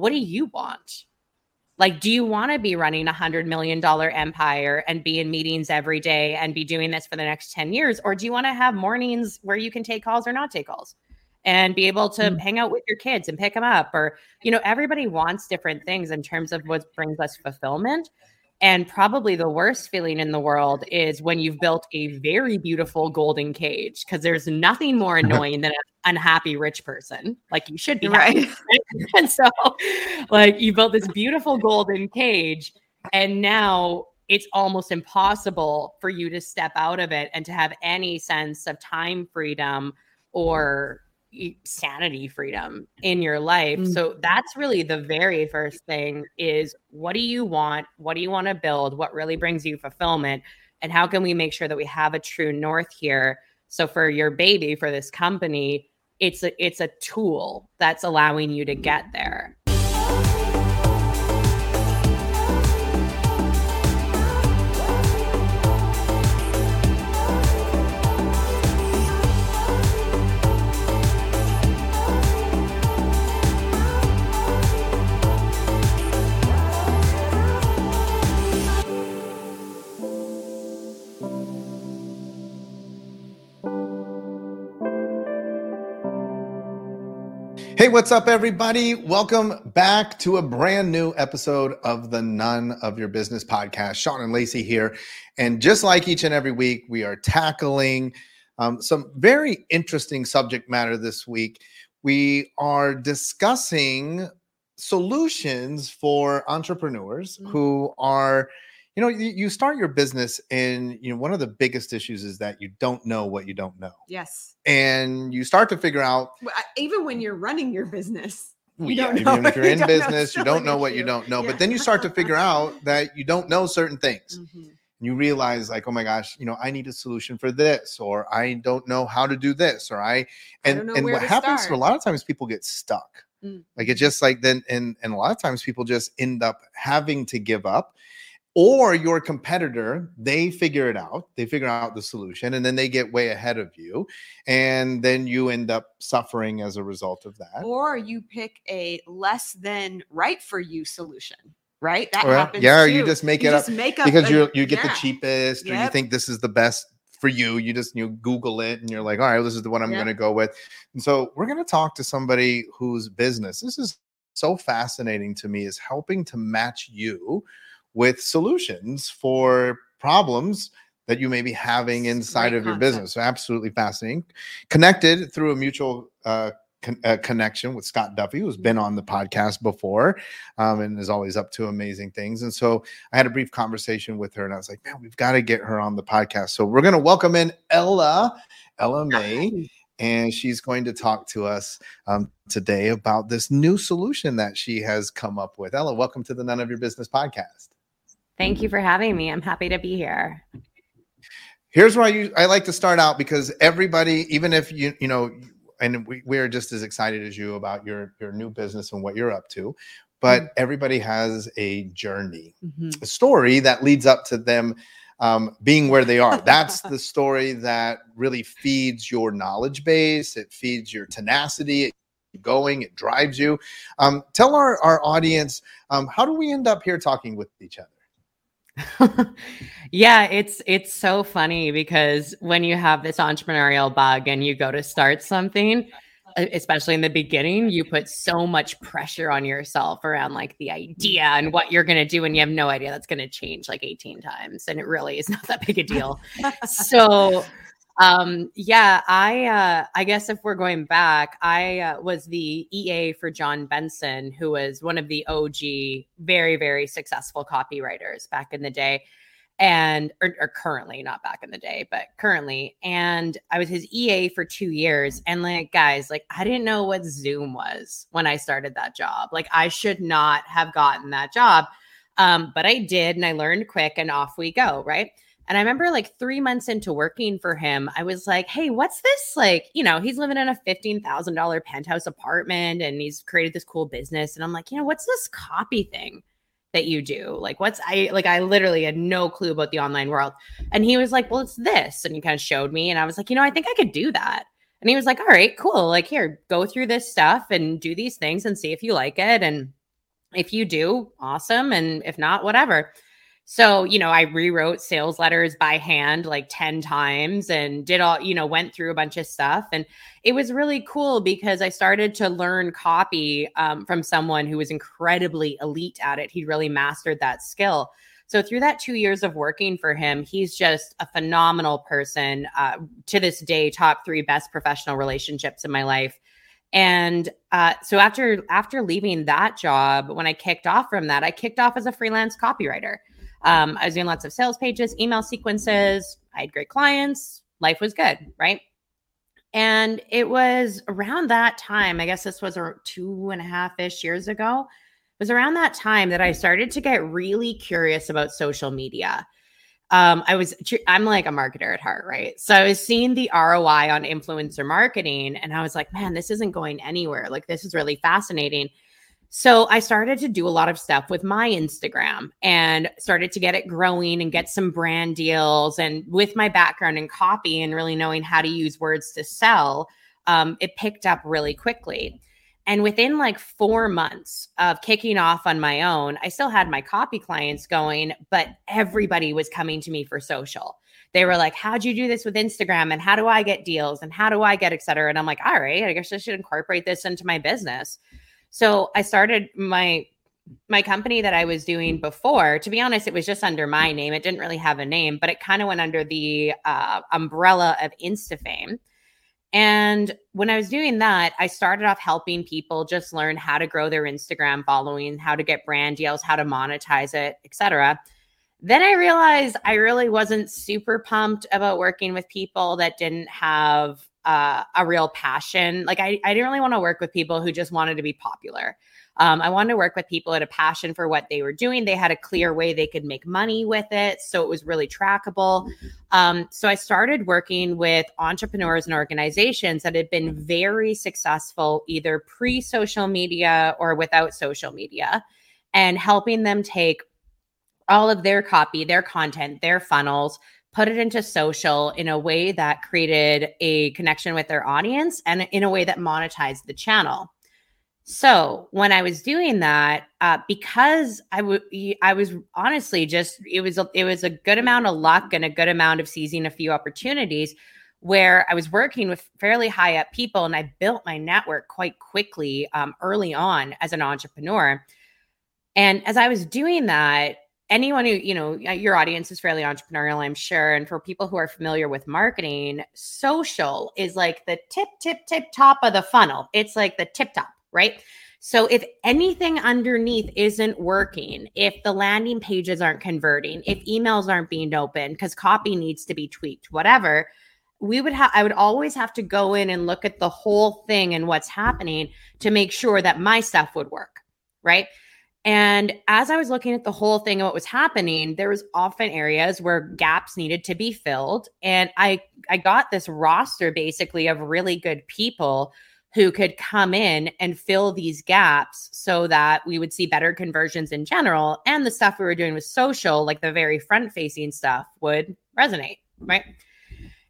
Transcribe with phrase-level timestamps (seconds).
[0.00, 1.04] what do you want?
[1.78, 5.30] Like, do you want to be running a hundred million dollar empire and be in
[5.30, 8.00] meetings every day and be doing this for the next 10 years?
[8.04, 10.66] Or do you want to have mornings where you can take calls or not take
[10.66, 10.94] calls
[11.46, 12.38] and be able to mm.
[12.38, 13.90] hang out with your kids and pick them up?
[13.94, 18.10] Or, you know, everybody wants different things in terms of what brings us fulfillment.
[18.60, 23.08] And probably the worst feeling in the world is when you've built a very beautiful
[23.08, 27.36] golden cage, because there's nothing more annoying than an unhappy rich person.
[27.50, 28.48] Like you should be right.
[29.16, 29.48] and so,
[30.30, 32.72] like, you built this beautiful golden cage,
[33.12, 37.72] and now it's almost impossible for you to step out of it and to have
[37.82, 39.92] any sense of time freedom
[40.32, 41.00] or
[41.64, 43.78] sanity freedom in your life.
[43.78, 43.92] Mm-hmm.
[43.92, 47.86] So that's really the very first thing is what do you want?
[47.96, 48.96] What do you want to build?
[48.96, 50.42] What really brings you fulfillment?
[50.82, 53.38] And how can we make sure that we have a true north here?
[53.68, 55.89] So for your baby, for this company,
[56.20, 59.56] it's a it's a tool that's allowing you to get there.
[87.80, 88.94] Hey, what's up, everybody?
[88.94, 93.94] Welcome back to a brand new episode of the None of Your Business podcast.
[93.94, 94.94] Shawn and Lacey here.
[95.38, 98.12] And just like each and every week, we are tackling
[98.58, 101.62] um, some very interesting subject matter this week.
[102.02, 104.28] We are discussing
[104.76, 107.50] solutions for entrepreneurs mm-hmm.
[107.50, 108.50] who are
[109.00, 112.22] you know you, you start your business and you know one of the biggest issues
[112.22, 113.92] is that you don't know what you don't know.
[114.08, 114.56] Yes.
[114.66, 116.32] And you start to figure out
[116.76, 119.86] even when you're running your business you yeah, don't know even if you're in you
[119.86, 121.50] business you don't know what you don't know yeah.
[121.50, 124.38] but then you start to figure out that you don't know certain things.
[124.38, 124.58] Mm-hmm.
[124.58, 128.00] and you realize like oh my gosh you know i need a solution for this
[128.00, 130.26] or i don't know how to do this or i
[130.64, 133.24] and and what happens a lot of times people get stuck.
[133.44, 133.60] Mm-hmm.
[133.76, 136.60] like it just like then and and a lot of times people just end up
[136.72, 137.96] having to give up
[138.62, 142.90] or your competitor they figure it out they figure out the solution and then they
[142.90, 144.06] get way ahead of you
[144.46, 149.00] and then you end up suffering as a result of that or you pick a
[149.06, 151.38] less than right for you solution
[151.80, 152.92] right that or, happens yeah too.
[152.92, 154.88] you just make you it just up make up because you you get yeah.
[154.88, 155.78] the cheapest yep.
[155.78, 156.84] or you think this is the best
[157.18, 159.70] for you you just you google it and you're like all right this is the
[159.70, 160.54] one i'm going to go with
[160.92, 163.96] and so we're going to talk to somebody whose business this is
[164.34, 167.42] so fascinating to me is helping to match you
[167.94, 170.70] with solutions for problems
[171.06, 173.12] that you may be having inside of your business.
[173.12, 174.24] So absolutely fascinating.
[174.68, 176.52] Connected through a mutual uh,
[176.82, 180.18] con- uh, connection with Scott Duffy, who's been on the podcast before
[180.58, 182.42] um, and is always up to amazing things.
[182.42, 185.16] And so I had a brief conversation with her, and I was like, man, we've
[185.16, 186.50] got to get her on the podcast.
[186.50, 188.40] So we're going to welcome in Ella,
[188.78, 189.68] Ella Mae.
[189.98, 194.80] And she's going to talk to us um, today about this new solution that she
[194.80, 195.74] has come up with.
[195.74, 197.69] Ella, welcome to the None of Your Business podcast.
[198.40, 199.30] Thank you for having me.
[199.30, 200.42] I'm happy to be here.
[201.68, 205.30] Here's where I, I like to start out because everybody, even if you, you know,
[205.78, 209.14] and we, we're just as excited as you about your, your new business and what
[209.14, 209.76] you're up to,
[210.22, 210.52] but mm-hmm.
[210.56, 212.88] everybody has a journey, mm-hmm.
[213.02, 214.74] a story that leads up to them
[215.18, 216.40] um, being where they are.
[216.40, 220.38] That's the story that really feeds your knowledge base.
[220.38, 221.92] It feeds your tenacity.
[222.32, 223.58] It going, it drives you.
[223.98, 227.78] Um, tell our, our audience, um, how do we end up here talking with each
[227.78, 227.90] other?
[229.92, 234.70] yeah, it's it's so funny because when you have this entrepreneurial bug and you go
[234.70, 235.90] to start something,
[236.36, 241.22] especially in the beginning, you put so much pressure on yourself around like the idea
[241.22, 243.68] and what you're going to do and you have no idea that's going to change
[243.68, 246.20] like 18 times and it really is not that big a deal.
[246.64, 247.44] so
[248.00, 253.12] um, yeah, I uh, I guess if we're going back, I uh, was the EA
[253.12, 255.56] for Jon Benson, who was one of the OG,
[256.20, 259.04] very very successful copywriters back in the day,
[259.58, 262.74] and or, or currently not back in the day, but currently.
[262.82, 266.84] And I was his EA for two years, and like guys, like I didn't know
[266.84, 269.28] what Zoom was when I started that job.
[269.32, 271.66] Like I should not have gotten that job,
[272.16, 275.10] um, but I did, and I learned quick, and off we go, right?
[275.48, 279.00] And I remember like three months into working for him, I was like, hey, what's
[279.00, 279.32] this?
[279.36, 283.86] Like, you know, he's living in a $15,000 penthouse apartment and he's created this cool
[283.86, 284.36] business.
[284.36, 286.22] And I'm like, you know, what's this copy thing?
[286.72, 290.08] that you do like what's i like i literally had no clue about the online
[290.08, 290.32] world
[290.70, 293.04] and he was like well it's this and he kind of showed me and i
[293.04, 294.44] was like you know i think i could do that
[294.80, 297.92] and he was like all right cool like here go through this stuff and do
[297.92, 299.72] these things and see if you like it and
[300.34, 301.72] If you do, awesome.
[301.72, 302.92] And if not, whatever.
[303.44, 308.20] So, you know, I rewrote sales letters by hand like 10 times and did all,
[308.20, 309.66] you know, went through a bunch of stuff.
[309.72, 309.84] And
[310.22, 314.70] it was really cool because I started to learn copy um, from someone who was
[314.70, 316.30] incredibly elite at it.
[316.30, 317.90] He really mastered that skill.
[318.28, 322.46] So, through that two years of working for him, he's just a phenomenal person.
[322.56, 322.76] Uh,
[323.06, 326.16] to this day, top three best professional relationships in my life.
[326.72, 331.32] And uh, so after after leaving that job, when I kicked off from that, I
[331.32, 332.98] kicked off as a freelance copywriter.
[333.42, 336.18] Um, I was doing lots of sales pages, email sequences.
[336.34, 337.42] I had great clients.
[337.60, 338.60] Life was good, right?
[339.52, 344.04] And it was around that time, I guess this was two and a half ish
[344.04, 344.60] years ago.
[344.60, 349.26] It was around that time that I started to get really curious about social media.
[349.90, 350.54] Um, I was,
[350.86, 352.38] I'm like a marketer at heart, right?
[352.38, 356.30] So I was seeing the ROI on influencer marketing and I was like, man, this
[356.30, 357.26] isn't going anywhere.
[357.28, 358.68] Like, this is really fascinating.
[359.32, 363.40] So I started to do a lot of stuff with my Instagram and started to
[363.40, 365.78] get it growing and get some brand deals.
[365.78, 369.88] And with my background in copy and really knowing how to use words to sell,
[370.26, 372.20] um, it picked up really quickly.
[372.66, 376.80] And within like four months of kicking off on my own, I still had my
[376.80, 380.76] copy clients going, but everybody was coming to me for social.
[381.14, 382.92] They were like, How'd you do this with Instagram?
[382.92, 384.02] And how do I get deals?
[384.02, 385.08] And how do I get, et cetera?
[385.08, 387.98] And I'm like, All right, I guess I should incorporate this into my business.
[388.50, 390.06] So I started my
[390.68, 393.92] my company that I was doing before, to be honest, it was just under my
[393.92, 394.12] name.
[394.12, 397.76] It didn't really have a name, but it kind of went under the uh, umbrella
[397.80, 398.78] of InstaFame.
[399.52, 403.66] And when I was doing that, I started off helping people just learn how to
[403.66, 407.98] grow their Instagram following, how to get brand deals, how to monetize it, etc.
[408.60, 414.06] Then I realized I really wasn't super pumped about working with people that didn't have
[414.24, 415.84] uh, a real passion.
[415.84, 418.12] Like I, I didn't really want to work with people who just wanted to be
[418.12, 418.76] popular.
[419.16, 421.84] Um, I wanted to work with people had a passion for what they were doing.
[421.84, 424.20] They had a clear way they could make money with it.
[424.20, 425.70] So it was really trackable.
[426.10, 432.20] Um, so I started working with entrepreneurs and organizations that had been very successful, either
[432.20, 435.22] pre social media or without social media,
[435.74, 437.02] and helping them take
[437.90, 440.38] all of their copy, their content, their funnels,
[440.72, 445.48] put it into social in a way that created a connection with their audience and
[445.50, 447.32] in a way that monetized the channel.
[448.04, 451.62] So when I was doing that, uh, because I would,
[452.02, 455.44] I was honestly just it was a, it was a good amount of luck and
[455.44, 457.54] a good amount of seizing a few opportunities
[458.00, 461.98] where I was working with fairly high up people, and I built my network quite
[461.98, 464.84] quickly um, early on as an entrepreneur.
[465.76, 467.36] And as I was doing that,
[467.70, 471.36] anyone who you know your audience is fairly entrepreneurial i'm sure and for people who
[471.36, 476.48] are familiar with marketing social is like the tip tip tip top of the funnel.
[476.52, 478.02] It's like the tip top right?
[478.42, 484.50] So if anything underneath isn't working if the landing pages aren't converting if emails aren't
[484.50, 487.28] being opened because copy needs to be tweaked whatever
[487.80, 490.84] we would have i would always have to go in and look at the whole
[490.86, 492.08] thing and what's happening
[492.38, 494.20] to make sure that my stuff would work
[494.62, 494.86] right
[495.44, 498.64] and as I was looking at the whole thing and what was happening, there was
[498.74, 501.48] often areas where gaps needed to be filled.
[501.62, 502.20] And I
[502.50, 505.72] I got this roster basically of really good people
[506.12, 510.90] who could come in and fill these gaps so that we would see better conversions
[510.90, 511.62] in general.
[511.66, 515.36] And the stuff we were doing with social, like the very front facing stuff, would
[515.56, 515.98] resonate.
[516.18, 516.44] Right.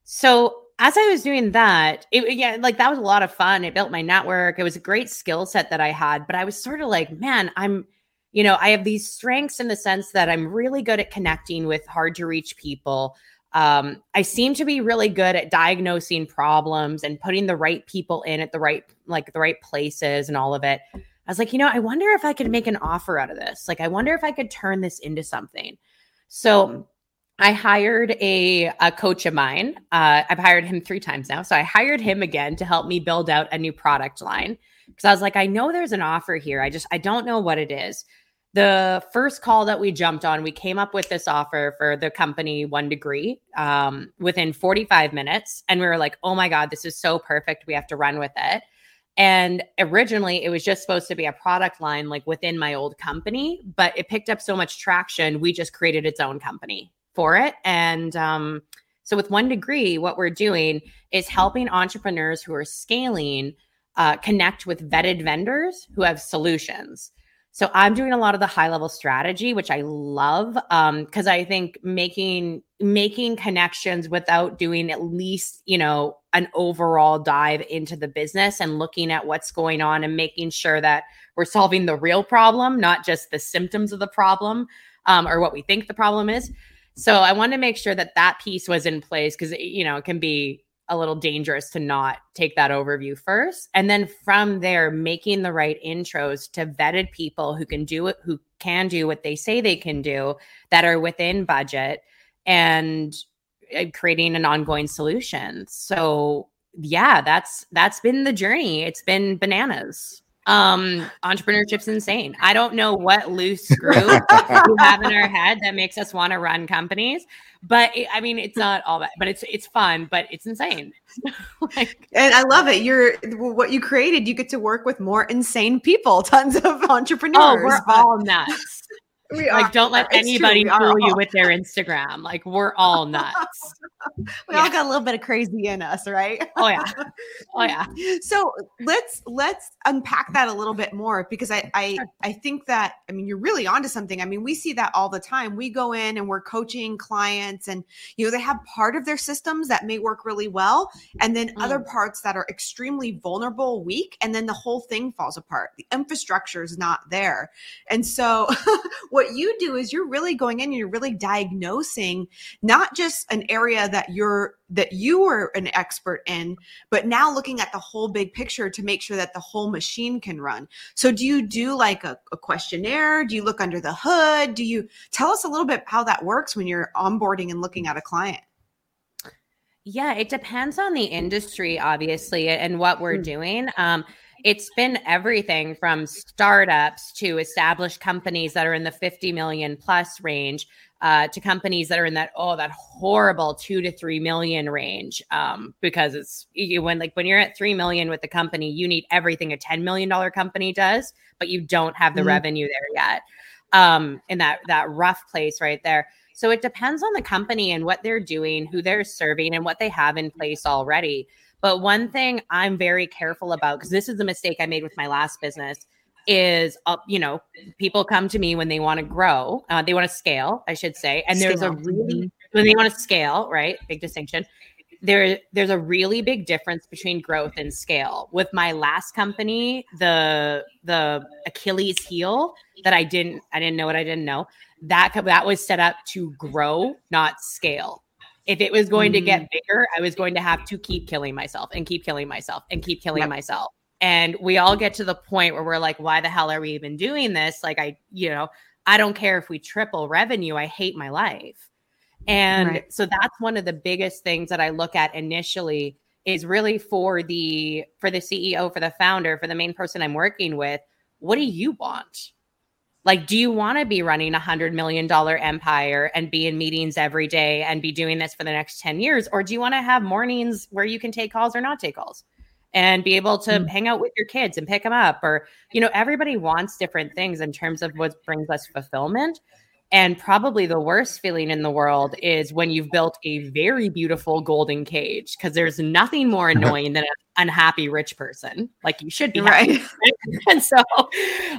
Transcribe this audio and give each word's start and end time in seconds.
So 0.04 0.62
as 0.78 0.96
I 0.96 1.08
was 1.10 1.22
doing 1.22 1.50
that, 1.52 2.06
it, 2.10 2.36
yeah, 2.36 2.56
like 2.58 2.78
that 2.78 2.88
was 2.88 2.98
a 2.98 3.02
lot 3.02 3.22
of 3.22 3.32
fun. 3.32 3.64
It 3.64 3.74
built 3.74 3.90
my 3.90 4.00
network. 4.00 4.58
It 4.58 4.62
was 4.62 4.76
a 4.76 4.80
great 4.80 5.10
skill 5.10 5.44
set 5.44 5.68
that 5.68 5.80
I 5.80 5.92
had, 5.92 6.26
but 6.26 6.34
I 6.34 6.44
was 6.44 6.60
sort 6.60 6.80
of 6.80 6.88
like, 6.88 7.12
man, 7.12 7.50
I'm 7.56 7.86
you 8.32 8.44
know, 8.44 8.56
I 8.60 8.70
have 8.70 8.84
these 8.84 9.10
strengths 9.10 9.60
in 9.60 9.68
the 9.68 9.76
sense 9.76 10.12
that 10.12 10.28
I'm 10.28 10.52
really 10.52 10.82
good 10.82 11.00
at 11.00 11.10
connecting 11.10 11.66
with 11.66 11.86
hard 11.86 12.14
to 12.16 12.26
reach 12.26 12.56
people. 12.56 13.16
Um, 13.52 14.02
I 14.14 14.22
seem 14.22 14.54
to 14.54 14.64
be 14.64 14.80
really 14.80 15.08
good 15.08 15.34
at 15.34 15.50
diagnosing 15.50 16.26
problems 16.26 17.02
and 17.02 17.20
putting 17.20 17.46
the 17.46 17.56
right 17.56 17.84
people 17.86 18.22
in 18.22 18.40
at 18.40 18.52
the 18.52 18.60
right, 18.60 18.84
like 19.06 19.32
the 19.32 19.40
right 19.40 19.60
places 19.60 20.28
and 20.28 20.36
all 20.36 20.54
of 20.54 20.62
it. 20.62 20.80
I 20.94 21.30
was 21.30 21.38
like, 21.38 21.52
you 21.52 21.58
know, 21.58 21.70
I 21.72 21.80
wonder 21.80 22.06
if 22.10 22.24
I 22.24 22.32
could 22.32 22.50
make 22.50 22.66
an 22.66 22.76
offer 22.76 23.18
out 23.18 23.30
of 23.30 23.36
this. 23.36 23.66
Like, 23.66 23.80
I 23.80 23.88
wonder 23.88 24.14
if 24.14 24.22
I 24.22 24.32
could 24.32 24.50
turn 24.50 24.80
this 24.80 25.00
into 25.00 25.22
something. 25.24 25.76
So 26.28 26.88
I 27.40 27.52
hired 27.52 28.16
a, 28.20 28.66
a 28.80 28.92
coach 28.92 29.26
of 29.26 29.34
mine. 29.34 29.76
Uh, 29.90 30.22
I've 30.28 30.38
hired 30.38 30.64
him 30.64 30.80
three 30.80 31.00
times 31.00 31.28
now. 31.28 31.42
So 31.42 31.56
I 31.56 31.62
hired 31.62 32.00
him 32.00 32.22
again 32.22 32.54
to 32.56 32.64
help 32.64 32.86
me 32.86 33.00
build 33.00 33.30
out 33.30 33.48
a 33.50 33.58
new 33.58 33.72
product 33.72 34.20
line 34.20 34.58
because 34.86 35.04
I 35.04 35.10
was 35.10 35.22
like, 35.22 35.36
I 35.36 35.46
know 35.46 35.72
there's 35.72 35.92
an 35.92 36.02
offer 36.02 36.36
here. 36.36 36.60
I 36.60 36.68
just, 36.68 36.86
I 36.92 36.98
don't 36.98 37.26
know 37.26 37.38
what 37.38 37.58
it 37.58 37.72
is 37.72 38.04
the 38.52 39.02
first 39.12 39.42
call 39.42 39.64
that 39.64 39.78
we 39.78 39.92
jumped 39.92 40.24
on, 40.24 40.42
we 40.42 40.50
came 40.50 40.78
up 40.78 40.92
with 40.92 41.08
this 41.08 41.28
offer 41.28 41.74
for 41.78 41.96
the 41.96 42.10
company 42.10 42.64
One 42.64 42.88
Degree 42.88 43.40
um, 43.56 44.12
within 44.18 44.52
45 44.52 45.12
minutes. 45.12 45.62
And 45.68 45.80
we 45.80 45.86
were 45.86 45.98
like, 45.98 46.18
oh 46.22 46.34
my 46.34 46.48
God, 46.48 46.70
this 46.70 46.84
is 46.84 46.96
so 46.96 47.18
perfect. 47.18 47.66
We 47.66 47.74
have 47.74 47.86
to 47.88 47.96
run 47.96 48.18
with 48.18 48.32
it. 48.36 48.62
And 49.16 49.62
originally, 49.78 50.44
it 50.44 50.50
was 50.50 50.64
just 50.64 50.82
supposed 50.82 51.06
to 51.08 51.14
be 51.14 51.26
a 51.26 51.32
product 51.32 51.80
line 51.80 52.08
like 52.08 52.26
within 52.26 52.58
my 52.58 52.74
old 52.74 52.96
company, 52.98 53.60
but 53.76 53.96
it 53.96 54.08
picked 54.08 54.28
up 54.28 54.40
so 54.40 54.56
much 54.56 54.78
traction. 54.78 55.40
We 55.40 55.52
just 55.52 55.72
created 55.72 56.06
its 56.06 56.20
own 56.20 56.40
company 56.40 56.92
for 57.14 57.36
it. 57.36 57.54
And 57.64 58.16
um, 58.16 58.62
so, 59.02 59.16
with 59.16 59.30
One 59.30 59.48
Degree, 59.48 59.98
what 59.98 60.16
we're 60.16 60.30
doing 60.30 60.80
is 61.12 61.28
helping 61.28 61.68
entrepreneurs 61.68 62.42
who 62.42 62.54
are 62.54 62.64
scaling 62.64 63.54
uh, 63.96 64.16
connect 64.16 64.66
with 64.66 64.88
vetted 64.88 65.22
vendors 65.22 65.86
who 65.94 66.02
have 66.02 66.20
solutions. 66.20 67.12
So 67.52 67.68
I'm 67.74 67.94
doing 67.94 68.12
a 68.12 68.16
lot 68.16 68.34
of 68.34 68.40
the 68.40 68.46
high 68.46 68.68
level 68.68 68.88
strategy, 68.88 69.54
which 69.54 69.70
I 69.70 69.82
love 69.82 70.54
because 70.54 71.26
um, 71.26 71.32
I 71.32 71.44
think 71.44 71.78
making 71.82 72.62
making 72.78 73.36
connections 73.36 74.08
without 74.08 74.58
doing 74.58 74.90
at 74.90 75.02
least 75.02 75.62
you 75.66 75.76
know 75.76 76.16
an 76.32 76.48
overall 76.54 77.18
dive 77.18 77.62
into 77.68 77.96
the 77.96 78.06
business 78.06 78.60
and 78.60 78.78
looking 78.78 79.10
at 79.10 79.26
what's 79.26 79.50
going 79.50 79.82
on 79.82 80.04
and 80.04 80.16
making 80.16 80.50
sure 80.50 80.80
that 80.80 81.04
we're 81.36 81.44
solving 81.44 81.86
the 81.86 81.96
real 81.96 82.22
problem, 82.22 82.78
not 82.78 83.04
just 83.04 83.30
the 83.30 83.38
symptoms 83.38 83.92
of 83.92 83.98
the 83.98 84.06
problem 84.06 84.68
um, 85.06 85.26
or 85.26 85.40
what 85.40 85.52
we 85.52 85.62
think 85.62 85.88
the 85.88 85.94
problem 85.94 86.30
is. 86.30 86.52
So 86.94 87.14
I 87.14 87.32
wanted 87.32 87.56
to 87.56 87.60
make 87.60 87.76
sure 87.76 87.94
that 87.94 88.14
that 88.14 88.40
piece 88.44 88.68
was 88.68 88.86
in 88.86 89.00
place 89.00 89.34
because 89.34 89.52
you 89.58 89.82
know 89.82 89.96
it 89.96 90.04
can 90.04 90.20
be 90.20 90.64
a 90.90 90.98
little 90.98 91.14
dangerous 91.14 91.70
to 91.70 91.80
not 91.80 92.18
take 92.34 92.54
that 92.56 92.70
overview 92.70 93.18
first, 93.18 93.70
and 93.72 93.88
then 93.88 94.08
from 94.24 94.60
there 94.60 94.90
making 94.90 95.42
the 95.42 95.52
right 95.52 95.78
intros 95.82 96.50
to 96.52 96.66
vetted 96.66 97.10
people 97.12 97.56
who 97.56 97.64
can 97.64 97.84
do 97.86 98.08
it, 98.08 98.16
who 98.22 98.38
can 98.58 98.88
do 98.88 99.06
what 99.06 99.22
they 99.22 99.36
say 99.36 99.60
they 99.60 99.76
can 99.76 100.02
do, 100.02 100.34
that 100.70 100.84
are 100.84 101.00
within 101.00 101.44
budget, 101.44 102.02
and 102.44 103.14
uh, 103.74 103.84
creating 103.94 104.36
an 104.36 104.44
ongoing 104.44 104.86
solution. 104.86 105.64
So 105.68 106.48
yeah, 106.74 107.20
that's 107.20 107.66
that's 107.72 108.00
been 108.00 108.24
the 108.24 108.32
journey. 108.32 108.82
It's 108.82 109.02
been 109.02 109.38
bananas. 109.38 110.22
Um, 110.46 111.08
entrepreneurship's 111.22 111.86
insane. 111.86 112.34
I 112.40 112.52
don't 112.52 112.74
know 112.74 112.94
what 112.94 113.30
loose 113.30 113.68
screw 113.68 113.92
we 114.08 114.74
have 114.78 115.02
in 115.02 115.12
our 115.12 115.28
head 115.28 115.58
that 115.62 115.74
makes 115.74 115.98
us 115.98 116.14
want 116.14 116.32
to 116.32 116.38
run 116.38 116.66
companies, 116.66 117.26
but 117.62 117.94
it, 117.96 118.08
I 118.12 118.20
mean, 118.20 118.38
it's 118.38 118.56
not 118.56 118.82
all 118.86 118.98
that, 119.00 119.10
but 119.18 119.28
it's 119.28 119.44
it's 119.50 119.66
fun, 119.66 120.08
but 120.10 120.26
it's 120.30 120.46
insane. 120.46 120.92
like, 121.76 122.08
and 122.12 122.34
I 122.34 122.42
love 122.42 122.68
it. 122.68 122.82
You're 122.82 123.16
what 123.36 123.70
you 123.70 123.80
created. 123.80 124.26
You 124.26 124.34
get 124.34 124.48
to 124.50 124.58
work 124.58 124.86
with 124.86 124.98
more 124.98 125.24
insane 125.24 125.78
people, 125.78 126.22
tons 126.22 126.56
of 126.56 126.82
entrepreneurs. 126.84 127.36
Oh, 127.38 127.54
we're 127.56 127.80
but- 127.86 127.96
all 127.96 128.18
nuts. 128.18 128.82
We 129.32 129.48
like, 129.48 129.66
are. 129.66 129.70
don't 129.70 129.92
let 129.92 130.08
it's 130.10 130.26
anybody 130.26 130.64
fool 130.64 130.98
you 130.98 131.14
with 131.14 131.30
their 131.30 131.50
Instagram. 131.50 132.20
Like, 132.22 132.44
we're 132.44 132.74
all 132.74 133.06
nuts. 133.06 133.74
we 134.16 134.24
yeah. 134.50 134.62
all 134.62 134.70
got 134.70 134.86
a 134.86 134.88
little 134.88 135.04
bit 135.04 135.14
of 135.14 135.20
crazy 135.20 135.66
in 135.66 135.82
us, 135.82 136.08
right? 136.08 136.42
oh 136.56 136.68
yeah, 136.68 136.84
oh 137.54 137.62
yeah. 137.62 137.86
So 138.22 138.52
let's 138.80 139.22
let's 139.26 139.70
unpack 139.84 140.32
that 140.32 140.48
a 140.48 140.52
little 140.52 140.74
bit 140.74 140.92
more 140.92 141.26
because 141.30 141.50
I 141.50 141.70
I. 141.74 141.98
I 142.22 142.32
think 142.32 142.66
that 142.66 142.94
I 143.08 143.12
mean 143.12 143.26
you're 143.26 143.38
really 143.38 143.66
onto 143.66 143.88
something. 143.88 144.20
I 144.20 144.24
mean 144.24 144.42
we 144.42 144.54
see 144.54 144.72
that 144.74 144.90
all 144.94 145.08
the 145.08 145.20
time. 145.20 145.56
We 145.56 145.70
go 145.70 145.92
in 145.92 146.16
and 146.16 146.28
we're 146.28 146.40
coaching 146.40 146.98
clients, 146.98 147.68
and 147.68 147.84
you 148.16 148.24
know 148.24 148.30
they 148.30 148.40
have 148.40 148.58
part 148.64 148.96
of 148.96 149.04
their 149.04 149.16
systems 149.16 149.68
that 149.68 149.86
may 149.86 149.98
work 149.98 150.24
really 150.24 150.48
well, 150.48 150.90
and 151.20 151.34
then 151.34 151.48
mm. 151.48 151.54
other 151.58 151.80
parts 151.80 152.20
that 152.22 152.36
are 152.36 152.46
extremely 152.48 153.12
vulnerable, 153.12 153.84
weak, 153.84 154.16
and 154.22 154.34
then 154.34 154.46
the 154.46 154.52
whole 154.52 154.80
thing 154.80 155.12
falls 155.12 155.36
apart. 155.36 155.70
The 155.76 155.86
infrastructure 155.92 156.62
is 156.62 156.78
not 156.78 157.00
there, 157.10 157.50
and 157.88 158.04
so 158.04 158.48
what 159.10 159.34
you 159.34 159.54
do 159.58 159.76
is 159.76 159.92
you're 159.92 160.08
really 160.08 160.34
going 160.34 160.60
in 160.60 160.70
and 160.70 160.74
you're 160.74 160.88
really 160.88 161.14
diagnosing 161.14 162.26
not 162.62 162.94
just 162.94 163.30
an 163.32 163.44
area 163.48 163.88
that 163.90 164.08
you're 164.10 164.54
that 164.68 164.92
you 164.92 165.20
were 165.20 165.50
an 165.54 165.68
expert 165.74 166.22
in 166.26 166.56
but 166.90 167.06
now 167.06 167.32
looking 167.32 167.60
at 167.60 167.72
the 167.72 167.78
whole 167.78 168.08
big 168.08 168.32
picture 168.32 168.70
to 168.70 168.82
make 168.82 169.02
sure 169.02 169.16
that 169.16 169.34
the 169.34 169.40
whole 169.40 169.70
machine 169.70 170.20
can 170.20 170.40
run 170.40 170.66
so 170.94 171.12
do 171.12 171.24
you 171.24 171.42
do 171.42 171.76
like 171.76 172.04
a, 172.04 172.18
a 172.32 172.36
questionnaire 172.36 173.24
do 173.24 173.34
you 173.34 173.42
look 173.42 173.60
under 173.60 173.80
the 173.80 173.94
hood 173.94 174.54
do 174.54 174.64
you 174.64 174.88
tell 175.10 175.28
us 175.28 175.44
a 175.44 175.48
little 175.48 175.66
bit 175.66 175.82
how 175.86 176.02
that 176.04 176.24
works 176.24 176.56
when 176.56 176.66
you're 176.66 176.90
onboarding 176.96 177.50
and 177.50 177.60
looking 177.60 177.86
at 177.86 177.96
a 177.96 178.02
client 178.02 178.40
yeah, 179.84 180.14
it 180.14 180.28
depends 180.28 180.78
on 180.78 180.92
the 180.92 181.04
industry, 181.04 181.78
obviously, 181.78 182.48
and 182.48 182.78
what 182.78 183.00
we're 183.00 183.14
mm-hmm. 183.14 183.22
doing. 183.22 183.68
Um, 183.78 184.04
it's 184.44 184.70
been 184.76 184.98
everything 185.06 185.74
from 185.74 186.06
startups 186.06 187.12
to 187.12 187.38
established 187.38 188.00
companies 188.00 188.52
that 188.54 188.66
are 188.66 188.74
in 188.74 188.84
the 188.84 188.90
50 188.90 189.32
million 189.32 189.76
plus 189.76 190.20
range 190.22 190.66
uh, 191.02 191.28
to 191.28 191.40
companies 191.40 191.88
that 191.88 191.98
are 191.98 192.04
in 192.04 192.14
that 192.14 192.30
oh 192.36 192.56
that 192.56 192.70
horrible 192.70 193.54
two 193.54 193.80
to 193.80 193.90
three 193.90 194.20
million 194.20 194.68
range 194.68 195.22
um, 195.30 195.74
because 195.80 196.14
it's 196.14 196.46
you, 196.52 196.82
when 196.82 196.98
like 196.98 197.14
when 197.14 197.26
you're 197.26 197.38
at 197.38 197.56
three 197.56 197.74
million 197.74 198.10
with 198.10 198.20
the 198.20 198.28
company 198.28 198.70
you 198.70 198.86
need 198.86 199.04
everything 199.10 199.52
a 199.52 199.56
10 199.56 199.82
million 199.82 200.08
dollar 200.08 200.30
company 200.30 200.72
does 200.72 201.12
but 201.38 201.48
you 201.48 201.60
don't 201.60 201.96
have 201.96 202.14
the 202.14 202.20
mm-hmm. 202.20 202.28
revenue 202.28 202.66
there 202.66 203.04
yet 203.04 203.22
um, 203.72 204.20
in 204.28 204.38
that 204.38 204.60
that 204.68 204.90
rough 204.90 205.22
place 205.30 205.60
right 205.60 205.82
there 205.84 206.06
so 206.34 206.50
it 206.50 206.62
depends 206.62 207.02
on 207.02 207.12
the 207.14 207.22
company 207.22 207.72
and 207.72 207.84
what 207.84 208.02
they're 208.02 208.20
doing 208.20 208.66
who 208.66 208.82
they're 208.82 209.04
serving 209.04 209.54
and 209.54 209.64
what 209.64 209.78
they 209.78 209.88
have 209.88 210.16
in 210.18 210.30
place 210.30 210.66
already 210.66 211.26
but 211.60 211.80
one 211.80 212.10
thing 212.10 212.40
I'm 212.50 212.76
very 212.76 213.06
careful 213.06 213.52
about, 213.52 213.78
because 213.78 213.90
this 213.90 214.08
is 214.08 214.18
a 214.20 214.24
mistake 214.24 214.56
I 214.60 214.66
made 214.66 214.82
with 214.82 214.96
my 214.96 215.06
last 215.06 215.40
business, 215.40 215.78
is 216.26 216.76
uh, 216.86 216.96
you 217.08 217.18
know 217.18 217.40
people 217.78 218.04
come 218.04 218.28
to 218.28 218.38
me 218.38 218.54
when 218.54 218.68
they 218.68 218.80
want 218.80 218.98
to 218.98 219.06
grow, 219.06 219.64
uh, 219.70 219.82
they 219.82 219.94
want 219.94 220.08
to 220.08 220.14
scale, 220.14 220.64
I 220.68 220.74
should 220.74 220.96
say, 220.96 221.24
and 221.26 221.40
there's 221.40 221.62
a 221.62 221.72
really 221.72 222.14
mm-hmm. 222.14 222.26
when 222.52 222.64
they 222.64 222.74
want 222.74 222.92
to 222.92 222.98
scale, 222.98 223.48
right? 223.50 223.76
Big 223.88 224.00
distinction. 224.00 224.44
There, 225.02 225.38
there's 225.54 225.70
a 225.70 225.78
really 225.78 226.20
big 226.20 226.44
difference 226.44 226.86
between 226.86 227.22
growth 227.22 227.54
and 227.56 227.72
scale. 227.72 228.28
With 228.32 228.48
my 228.52 228.72
last 228.72 229.14
company, 229.14 229.86
the 229.98 230.64
the 230.84 231.24
Achilles 231.46 231.98
heel 232.06 232.54
that 232.84 232.92
I 232.92 233.04
didn't 233.04 233.42
I 233.52 233.60
didn't 233.60 233.76
know 233.76 233.86
what 233.86 233.96
I 233.96 234.04
didn't 234.04 234.26
know 234.26 234.46
that 234.82 235.12
that 235.24 235.46
was 235.46 235.64
set 235.64 235.80
up 235.80 235.96
to 236.06 236.32
grow, 236.32 236.96
not 237.10 237.40
scale 237.40 238.02
if 238.46 238.60
it 238.60 238.72
was 238.72 238.88
going 238.88 239.12
mm-hmm. 239.12 239.20
to 239.20 239.26
get 239.26 239.42
mm. 239.42 239.48
bigger, 239.52 239.86
I 239.96 240.00
was 240.00 240.14
going 240.14 240.34
to 240.34 240.40
have 240.40 240.64
to 240.66 240.78
keep 240.78 241.08
killing 241.08 241.34
myself 241.34 241.70
and 241.72 241.86
keep 241.86 242.04
killing 242.04 242.28
myself 242.28 242.64
and 242.70 242.82
keep 242.82 243.02
killing 243.02 243.22
yep. 243.22 243.28
myself. 243.28 243.72
And 244.00 244.36
we 244.40 244.58
all 244.58 244.76
get 244.76 244.94
to 244.94 245.04
the 245.04 245.14
point 245.14 245.54
where 245.54 245.62
we're 245.62 245.78
like, 245.78 245.98
why 245.98 246.20
the 246.20 246.28
hell 246.28 246.50
are 246.50 246.60
we 246.60 246.70
even 246.70 246.96
doing 246.96 247.34
this? 247.34 247.60
Like, 247.62 247.78
I, 247.78 247.98
you 248.10 248.30
know, 248.30 248.48
I 248.86 248.96
don't 248.96 249.14
care 249.14 249.38
if 249.38 249.48
we 249.48 249.58
triple 249.58 250.08
revenue. 250.08 250.56
I 250.56 250.66
hate 250.66 250.96
my 250.96 251.10
life. 251.10 251.68
And 252.26 252.68
right. 252.68 252.92
so 252.92 253.06
that's 253.06 253.40
one 253.40 253.56
of 253.56 253.64
the 253.64 253.72
biggest 253.72 254.24
things 254.24 254.48
that 254.50 254.60
I 254.60 254.70
look 254.70 254.96
at 254.96 255.14
initially 255.14 255.96
is 256.24 256.44
really 256.44 256.78
for 256.78 257.22
the 257.22 257.84
for 257.98 258.10
the 258.10 258.18
CEO, 258.18 258.72
for 258.72 258.80
the 258.80 258.92
founder, 258.98 259.38
for 259.38 259.46
the 259.46 259.54
main 259.54 259.72
person 259.72 260.02
I'm 260.02 260.14
working 260.14 260.56
with, 260.56 260.80
what 261.18 261.36
do 261.36 261.42
you 261.42 261.72
want? 261.72 262.32
Like, 263.04 263.26
do 263.26 263.36
you 263.36 263.50
want 263.50 263.78
to 263.78 263.86
be 263.86 264.02
running 264.02 264.34
a 264.34 264.38
hundred 264.38 264.74
million 264.74 265.06
dollar 265.06 265.38
empire 265.38 266.10
and 266.14 266.30
be 266.30 266.46
in 266.46 266.58
meetings 266.58 266.98
every 266.98 267.26
day 267.26 267.62
and 267.62 267.80
be 267.80 267.92
doing 267.92 268.18
this 268.18 268.34
for 268.34 268.44
the 268.44 268.52
next 268.52 268.80
10 268.80 269.00
years? 269.00 269.26
Or 269.32 269.42
do 269.42 269.54
you 269.54 269.60
want 269.60 269.74
to 269.74 269.80
have 269.82 270.02
mornings 270.02 270.68
where 270.70 270.84
you 270.84 271.00
can 271.00 271.10
take 271.10 271.32
calls 271.32 271.56
or 271.56 271.62
not 271.62 271.80
take 271.80 271.94
calls 271.94 272.24
and 272.74 273.02
be 273.02 273.16
able 273.16 273.38
to 273.38 273.52
mm. 273.52 273.66
hang 273.68 273.88
out 273.88 274.00
with 274.00 274.12
your 274.18 274.26
kids 274.26 274.58
and 274.58 274.68
pick 274.68 274.82
them 274.82 274.92
up? 274.92 275.20
Or, 275.22 275.46
you 275.72 275.80
know, 275.80 275.88
everybody 275.94 276.36
wants 276.36 276.76
different 276.76 277.14
things 277.14 277.40
in 277.40 277.52
terms 277.52 277.80
of 277.80 277.92
what 277.96 278.22
brings 278.24 278.50
us 278.50 278.66
fulfillment. 278.66 279.40
And 279.92 280.18
probably 280.18 280.66
the 280.66 280.78
worst 280.78 281.20
feeling 281.20 281.50
in 281.50 281.62
the 281.62 281.70
world 281.70 282.14
is 282.22 282.52
when 282.52 282.70
you've 282.70 282.90
built 282.90 283.18
a 283.24 283.48
very 283.48 283.88
beautiful 283.88 284.40
golden 284.40 284.84
cage, 284.84 285.36
because 285.36 285.54
there's 285.54 285.78
nothing 285.78 286.28
more 286.28 286.48
annoying 286.50 286.92
than 286.92 287.04
an 287.04 287.08
unhappy 287.40 287.88
rich 287.88 288.16
person. 288.16 288.68
Like 288.84 289.00
you 289.00 289.10
should 289.10 289.32
be 289.32 289.40
right. 289.40 289.80
and 290.48 290.62
so, 290.62 290.82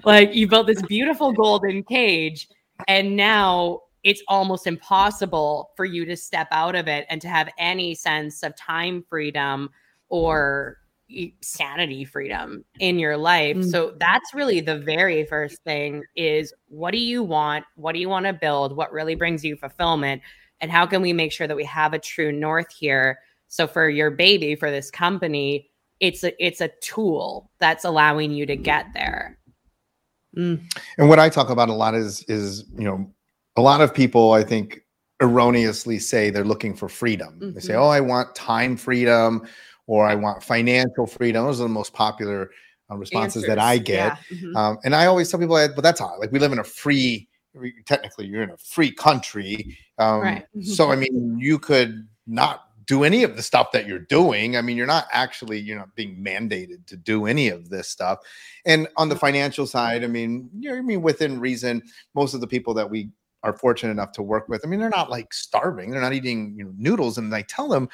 like, 0.03 0.33
you 0.33 0.47
built 0.47 0.67
this 0.67 0.81
beautiful 0.83 1.33
golden 1.33 1.83
cage, 1.83 2.47
and 2.87 3.15
now 3.15 3.81
it's 4.03 4.23
almost 4.27 4.67
impossible 4.67 5.71
for 5.75 5.85
you 5.85 6.05
to 6.05 6.17
step 6.17 6.47
out 6.51 6.75
of 6.75 6.87
it 6.87 7.05
and 7.09 7.21
to 7.21 7.27
have 7.27 7.49
any 7.57 7.93
sense 7.93 8.43
of 8.43 8.55
time 8.55 9.03
freedom 9.09 9.69
or 10.09 10.77
sanity 11.41 12.05
freedom 12.05 12.63
in 12.79 12.97
your 12.97 13.17
life. 13.17 13.57
Mm. 13.57 13.69
So 13.69 13.93
that's 13.99 14.33
really 14.33 14.61
the 14.61 14.77
very 14.77 15.25
first 15.25 15.61
thing 15.63 16.03
is 16.15 16.53
what 16.67 16.91
do 16.91 16.97
you 16.97 17.21
want? 17.21 17.65
What 17.75 17.93
do 17.93 17.99
you 17.99 18.09
want 18.09 18.25
to 18.25 18.33
build? 18.33 18.75
What 18.75 18.91
really 18.91 19.15
brings 19.15 19.43
you 19.43 19.55
fulfillment? 19.55 20.21
And 20.61 20.71
how 20.71 20.85
can 20.85 21.01
we 21.01 21.11
make 21.11 21.31
sure 21.31 21.47
that 21.47 21.55
we 21.55 21.65
have 21.65 21.93
a 21.93 21.99
true 21.99 22.31
north 22.31 22.73
here? 22.73 23.19
So 23.47 23.67
for 23.67 23.89
your 23.89 24.11
baby, 24.11 24.55
for 24.55 24.71
this 24.71 24.89
company, 24.89 25.70
it's 26.01 26.23
a 26.23 26.45
it's 26.45 26.59
a 26.59 26.67
tool 26.81 27.49
that's 27.59 27.85
allowing 27.85 28.31
you 28.31 28.45
to 28.45 28.57
get 28.57 28.87
there. 28.93 29.37
Mm. 30.37 30.61
And 30.97 31.09
what 31.09 31.19
I 31.19 31.29
talk 31.29 31.49
about 31.49 31.69
a 31.69 31.73
lot 31.73 31.95
is 31.95 32.23
is 32.27 32.65
you 32.77 32.83
know 32.83 33.09
a 33.55 33.61
lot 33.61 33.79
of 33.79 33.93
people 33.93 34.33
I 34.33 34.43
think 34.43 34.81
erroneously 35.21 35.99
say 35.99 36.29
they're 36.29 36.43
looking 36.43 36.75
for 36.75 36.89
freedom. 36.89 37.35
Mm-hmm. 37.35 37.53
They 37.53 37.61
say, 37.61 37.73
mm-hmm. 37.73 37.83
"Oh, 37.83 37.89
I 37.89 38.01
want 38.01 38.35
time 38.35 38.75
freedom." 38.75 39.47
or 39.91 40.07
I 40.07 40.15
want 40.15 40.41
financial 40.41 41.05
freedom. 41.05 41.45
Those 41.45 41.59
are 41.59 41.63
the 41.63 41.69
most 41.69 41.91
popular 41.91 42.51
uh, 42.89 42.95
responses 42.95 43.43
Answers. 43.43 43.47
that 43.49 43.59
I 43.59 43.77
get. 43.77 44.17
Yeah. 44.29 44.37
Mm-hmm. 44.37 44.55
Um, 44.55 44.77
and 44.85 44.95
I 44.95 45.05
always 45.05 45.29
tell 45.29 45.37
people, 45.37 45.55
but 45.75 45.81
that's 45.81 45.99
all. 45.99 46.17
Like 46.17 46.31
we 46.31 46.39
live 46.39 46.53
in 46.53 46.59
a 46.59 46.63
free, 46.63 47.27
technically, 47.85 48.27
you're 48.27 48.43
in 48.43 48.51
a 48.51 48.57
free 48.57 48.91
country. 48.91 49.77
Um, 49.97 50.21
right. 50.21 50.45
Mm-hmm. 50.55 50.61
So 50.61 50.91
I 50.91 50.95
mean, 50.95 51.37
you 51.39 51.59
could 51.59 52.07
not 52.25 52.69
do 52.91 53.05
any 53.05 53.23
of 53.23 53.37
the 53.37 53.41
stuff 53.41 53.71
that 53.71 53.87
you're 53.87 53.99
doing. 53.99 54.57
I 54.57 54.61
mean, 54.61 54.75
you're 54.75 54.85
not 54.85 55.07
actually, 55.13 55.57
you're 55.61 55.77
not 55.77 55.95
being 55.95 56.21
mandated 56.21 56.85
to 56.87 56.97
do 56.97 57.25
any 57.25 57.47
of 57.47 57.69
this 57.69 57.87
stuff. 57.87 58.19
And 58.65 58.85
on 58.97 59.07
the 59.07 59.15
mm-hmm. 59.15 59.21
financial 59.21 59.65
side, 59.65 60.03
I 60.03 60.07
mean, 60.07 60.49
you 60.59 60.69
know, 60.69 60.77
I 60.77 60.81
mean, 60.81 61.01
within 61.01 61.39
reason, 61.39 61.83
most 62.15 62.33
of 62.33 62.41
the 62.41 62.47
people 62.47 62.73
that 62.73 62.89
we 62.89 63.09
are 63.43 63.53
fortunate 63.53 63.91
enough 63.91 64.11
to 64.11 64.21
work 64.21 64.49
with, 64.49 64.65
I 64.65 64.67
mean, 64.67 64.81
they're 64.81 64.89
not 64.89 65.09
like 65.09 65.33
starving. 65.33 65.89
They're 65.89 66.01
not 66.01 66.11
eating, 66.11 66.53
you 66.57 66.65
know, 66.65 66.73
noodles. 66.75 67.17
And 67.17 67.33
I 67.33 67.43
tell 67.43 67.69
them, 67.69 67.87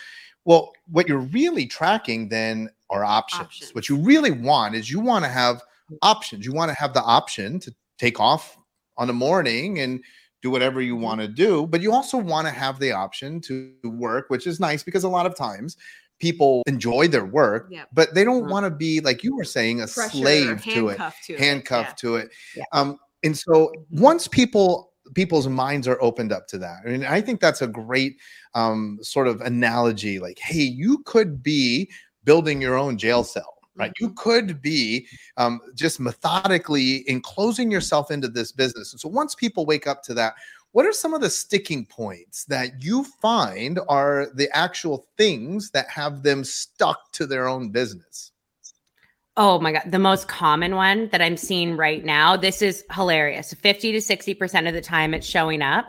well, 0.46 0.74
what 0.88 1.08
you're 1.08 1.20
really 1.20 1.68
tracking 1.68 2.30
then 2.30 2.72
are 2.90 3.06
options. 3.06 3.44
options. 3.44 3.76
What 3.76 3.90
you 3.90 3.98
really 3.98 4.32
want 4.32 4.74
is 4.74 4.90
you 4.90 5.00
want 5.00 5.26
to 5.26 5.30
have 5.30 5.58
mm. 5.92 5.98
options. 6.02 6.44
You 6.44 6.54
want 6.54 6.70
to 6.70 6.76
have 6.76 6.96
the 6.96 7.04
option 7.04 7.60
to 7.60 7.76
take 8.00 8.20
off 8.20 8.58
on 8.98 9.06
the 9.06 9.14
morning 9.14 9.78
and 9.78 10.04
do 10.48 10.52
whatever 10.52 10.82
you 10.82 10.96
want 10.96 11.22
to 11.22 11.28
do, 11.28 11.68
but 11.68 11.82
you 11.82 11.92
also 11.92 12.18
want 12.18 12.48
to 12.48 12.54
have 12.54 12.80
the 12.80 12.92
option 12.92 13.42
to 13.42 13.74
work, 13.84 14.26
which 14.30 14.48
is 14.48 14.60
nice 14.60 14.84
because 14.84 15.04
a 15.04 15.10
lot 15.10 15.26
of 15.26 15.36
times 15.36 15.78
people 16.20 16.64
enjoy 16.68 17.08
their 17.08 17.26
work, 17.26 17.68
yep. 17.70 17.90
but 17.94 18.14
they 18.14 18.24
don't 18.24 18.44
mm-hmm. 18.44 18.52
want 18.52 18.66
to 18.66 18.72
be 18.72 19.02
like 19.02 19.24
you 19.24 19.36
were 19.36 19.44
saying 19.44 19.82
a 19.82 19.88
Pressure, 19.88 20.18
slave 20.18 20.64
to 20.64 20.90
it, 20.90 21.00
to 21.26 21.38
handcuffed 21.38 21.92
it. 22.04 22.08
to 22.08 22.16
it. 22.16 22.30
Yeah. 22.56 22.64
Um, 22.72 22.98
and 23.24 23.38
so 23.38 23.72
once 23.92 24.28
people 24.28 24.94
people's 25.14 25.48
minds 25.48 25.88
are 25.88 26.02
opened 26.02 26.32
up 26.32 26.48
to 26.48 26.58
that, 26.58 26.80
I 26.86 26.90
mean, 26.90 27.06
I 27.06 27.22
think 27.22 27.40
that's 27.40 27.62
a 27.62 27.68
great 27.68 28.18
um, 28.56 29.00
sort 29.02 29.28
of 29.28 29.42
analogy. 29.42 30.20
Like, 30.20 30.40
hey, 30.40 30.62
you 30.62 31.04
could 31.06 31.44
be 31.44 31.90
building 32.24 32.62
your 32.62 32.76
own 32.76 32.98
jail 32.98 33.24
cell 33.24 33.57
right? 33.78 33.92
You 34.00 34.08
mm-hmm. 34.08 34.18
could 34.18 34.62
be 34.62 35.08
um, 35.38 35.62
just 35.76 36.00
methodically 36.00 37.08
enclosing 37.10 37.72
yourself 37.72 38.12
into 38.12 38.28
this 38.28 38.52
business. 38.52 38.92
And 38.92 39.00
so 39.00 39.08
once 39.08 39.36
people 39.36 39.66
wake 39.66 39.88
up 39.88 40.04
to 40.04 40.14
that, 40.16 40.36
what 40.72 40.86
are 40.86 40.94
some 40.94 41.14
of 41.14 41.22
the 41.22 41.30
sticking 41.30 41.86
points 41.86 42.46
that 42.46 42.84
you 42.84 43.04
find 43.22 43.80
are 43.88 44.28
the 44.36 44.50
actual 44.56 45.08
things 45.18 45.72
that 45.72 45.90
have 45.90 46.24
them 46.24 46.44
stuck 46.44 47.12
to 47.14 47.26
their 47.26 47.48
own 47.48 47.70
business? 47.70 48.32
Oh 49.38 49.60
my 49.60 49.72
God. 49.72 49.84
The 49.88 50.00
most 50.00 50.28
common 50.28 50.76
one 50.76 51.10
that 51.10 51.22
I'm 51.22 51.38
seeing 51.38 51.78
right 51.78 52.04
now, 52.04 52.36
this 52.36 52.62
is 52.62 52.84
hilarious. 52.92 53.54
50 53.54 53.92
to 53.94 54.00
60% 54.00 54.68
of 54.68 54.74
the 54.74 54.82
time 54.82 55.14
it's 55.14 55.28
showing 55.28 55.62
up 55.62 55.88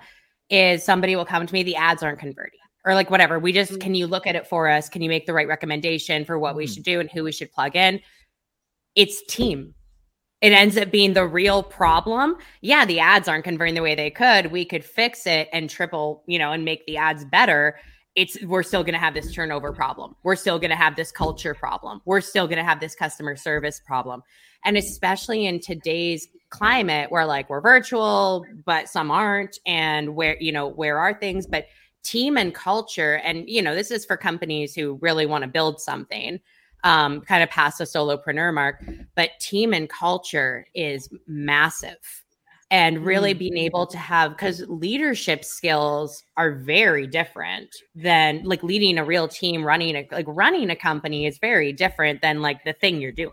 is 0.50 0.84
somebody 0.84 1.16
will 1.16 1.24
come 1.24 1.46
to 1.46 1.52
me, 1.52 1.62
the 1.62 1.76
ads 1.76 2.02
aren't 2.02 2.18
converting 2.18 2.57
or 2.84 2.94
like 2.94 3.10
whatever. 3.10 3.38
We 3.38 3.52
just, 3.52 3.80
can 3.80 3.94
you 3.94 4.06
look 4.06 4.26
at 4.26 4.36
it 4.36 4.46
for 4.46 4.68
us? 4.68 4.88
Can 4.88 5.02
you 5.02 5.08
make 5.08 5.26
the 5.26 5.34
right 5.34 5.48
recommendation 5.48 6.24
for 6.24 6.38
what 6.38 6.56
we 6.56 6.66
mm. 6.66 6.74
should 6.74 6.84
do 6.84 7.00
and 7.00 7.10
who 7.10 7.24
we 7.24 7.32
should 7.32 7.52
plug 7.52 7.76
in? 7.76 8.00
It's 8.94 9.22
team 9.26 9.74
it 10.40 10.52
ends 10.52 10.76
up 10.76 10.90
being 10.90 11.14
the 11.14 11.26
real 11.26 11.62
problem. 11.62 12.36
Yeah, 12.60 12.84
the 12.84 13.00
ads 13.00 13.26
aren't 13.28 13.44
converting 13.44 13.74
the 13.74 13.82
way 13.82 13.94
they 13.94 14.10
could. 14.10 14.52
We 14.52 14.64
could 14.64 14.84
fix 14.84 15.26
it 15.26 15.48
and 15.52 15.68
triple, 15.68 16.22
you 16.26 16.38
know, 16.38 16.52
and 16.52 16.64
make 16.64 16.86
the 16.86 16.96
ads 16.96 17.24
better. 17.24 17.78
It's 18.14 18.40
we're 18.44 18.62
still 18.62 18.82
going 18.82 18.94
to 18.94 19.00
have 19.00 19.14
this 19.14 19.32
turnover 19.32 19.72
problem. 19.72 20.14
We're 20.22 20.36
still 20.36 20.58
going 20.58 20.70
to 20.70 20.76
have 20.76 20.96
this 20.96 21.10
culture 21.10 21.54
problem. 21.54 22.00
We're 22.04 22.20
still 22.20 22.46
going 22.46 22.58
to 22.58 22.64
have 22.64 22.80
this 22.80 22.94
customer 22.94 23.36
service 23.36 23.80
problem. 23.84 24.22
And 24.64 24.76
especially 24.76 25.46
in 25.46 25.60
today's 25.60 26.28
climate 26.50 27.10
where 27.10 27.26
like 27.26 27.50
we're 27.50 27.60
virtual, 27.60 28.44
but 28.64 28.88
some 28.88 29.10
aren't 29.10 29.58
and 29.66 30.14
where, 30.14 30.36
you 30.40 30.52
know, 30.52 30.68
where 30.68 30.98
are 30.98 31.14
things, 31.14 31.46
but 31.46 31.66
team 32.02 32.36
and 32.36 32.54
culture 32.54 33.16
and 33.24 33.48
you 33.48 33.62
know, 33.62 33.74
this 33.74 33.90
is 33.90 34.04
for 34.04 34.16
companies 34.16 34.74
who 34.74 34.98
really 35.02 35.26
want 35.26 35.42
to 35.42 35.48
build 35.48 35.80
something 35.80 36.40
um, 36.84 37.20
kind 37.22 37.42
of 37.42 37.50
past 37.50 37.78
the 37.78 37.84
solopreneur 37.84 38.52
mark, 38.54 38.84
but 39.14 39.30
team 39.40 39.72
and 39.72 39.88
culture 39.88 40.66
is 40.74 41.08
massive. 41.26 42.24
And 42.70 43.02
really 43.02 43.32
being 43.32 43.54
mm. 43.54 43.62
able 43.62 43.86
to 43.86 43.96
have, 43.96 44.32
because 44.32 44.62
leadership 44.68 45.42
skills 45.42 46.22
are 46.36 46.52
very 46.52 47.06
different 47.06 47.74
than 47.94 48.42
like 48.44 48.62
leading 48.62 48.98
a 48.98 49.04
real 49.04 49.26
team, 49.26 49.64
running 49.64 49.96
a 49.96 50.06
like 50.12 50.26
running 50.28 50.68
a 50.68 50.76
company 50.76 51.24
is 51.24 51.38
very 51.38 51.72
different 51.72 52.20
than 52.20 52.42
like 52.42 52.62
the 52.64 52.74
thing 52.74 53.00
you're 53.00 53.10
doing, 53.10 53.32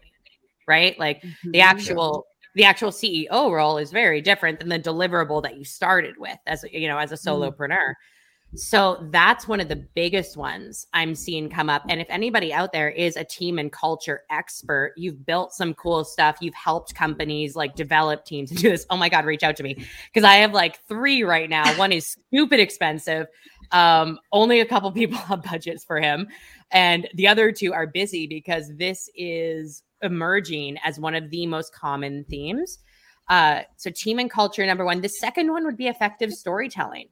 right? 0.69 0.97
Like 0.97 1.21
mm-hmm. 1.21 1.51
the 1.51 1.59
actual 1.59 2.27
the 2.53 2.63
actual 2.63 2.91
CEO 2.91 3.51
role 3.51 3.77
is 3.77 3.91
very 3.91 4.21
different 4.21 4.59
than 4.59 4.69
the 4.69 4.79
deliverable 4.79 5.43
that 5.43 5.57
you 5.57 5.65
started 5.65 6.15
with 6.17 6.37
as 6.47 6.63
you 6.71 6.87
know 6.87 6.97
as 6.97 7.11
a 7.11 7.15
mm. 7.15 7.25
solopreneur. 7.25 7.69
Mm-hmm. 7.69 8.14
So 8.55 9.05
that's 9.11 9.47
one 9.47 9.59
of 9.59 9.67
the 9.67 9.75
biggest 9.75 10.37
ones 10.37 10.87
I'm 10.93 11.15
seeing 11.15 11.49
come 11.49 11.69
up. 11.69 11.83
And 11.89 11.99
if 11.99 12.07
anybody 12.09 12.53
out 12.53 12.71
there 12.71 12.89
is 12.89 13.17
a 13.17 13.23
team 13.23 13.59
and 13.59 13.71
culture 13.71 14.21
expert, 14.29 14.93
you've 14.95 15.25
built 15.25 15.53
some 15.53 15.73
cool 15.73 16.03
stuff, 16.03 16.37
you've 16.39 16.53
helped 16.53 16.95
companies 16.95 17.55
like 17.55 17.75
develop 17.75 18.25
teams 18.25 18.51
and 18.51 18.59
do 18.59 18.69
this. 18.69 18.85
Oh 18.89 18.97
my 18.97 19.09
God, 19.09 19.25
reach 19.25 19.43
out 19.43 19.57
to 19.57 19.63
me. 19.63 19.85
Because 20.13 20.23
I 20.23 20.35
have 20.35 20.53
like 20.53 20.79
three 20.87 21.23
right 21.23 21.49
now. 21.49 21.77
One 21.77 21.91
is 21.91 22.17
stupid 22.27 22.59
expensive. 22.59 23.27
Um, 23.71 24.19
only 24.31 24.59
a 24.59 24.65
couple 24.65 24.91
people 24.91 25.17
have 25.17 25.43
budgets 25.43 25.83
for 25.83 25.99
him. 25.99 26.27
And 26.71 27.09
the 27.13 27.27
other 27.27 27.51
two 27.51 27.73
are 27.73 27.87
busy 27.87 28.27
because 28.27 28.71
this 28.77 29.09
is 29.15 29.83
emerging 30.01 30.77
as 30.83 30.99
one 30.99 31.15
of 31.15 31.29
the 31.29 31.47
most 31.47 31.73
common 31.73 32.25
themes. 32.29 32.79
Uh, 33.27 33.61
so 33.75 33.89
team 33.89 34.19
and 34.19 34.29
culture, 34.29 34.65
number 34.65 34.85
one. 34.85 35.01
The 35.01 35.09
second 35.09 35.51
one 35.51 35.65
would 35.65 35.77
be 35.77 35.87
effective 35.87 36.31
storytelling 36.31 37.07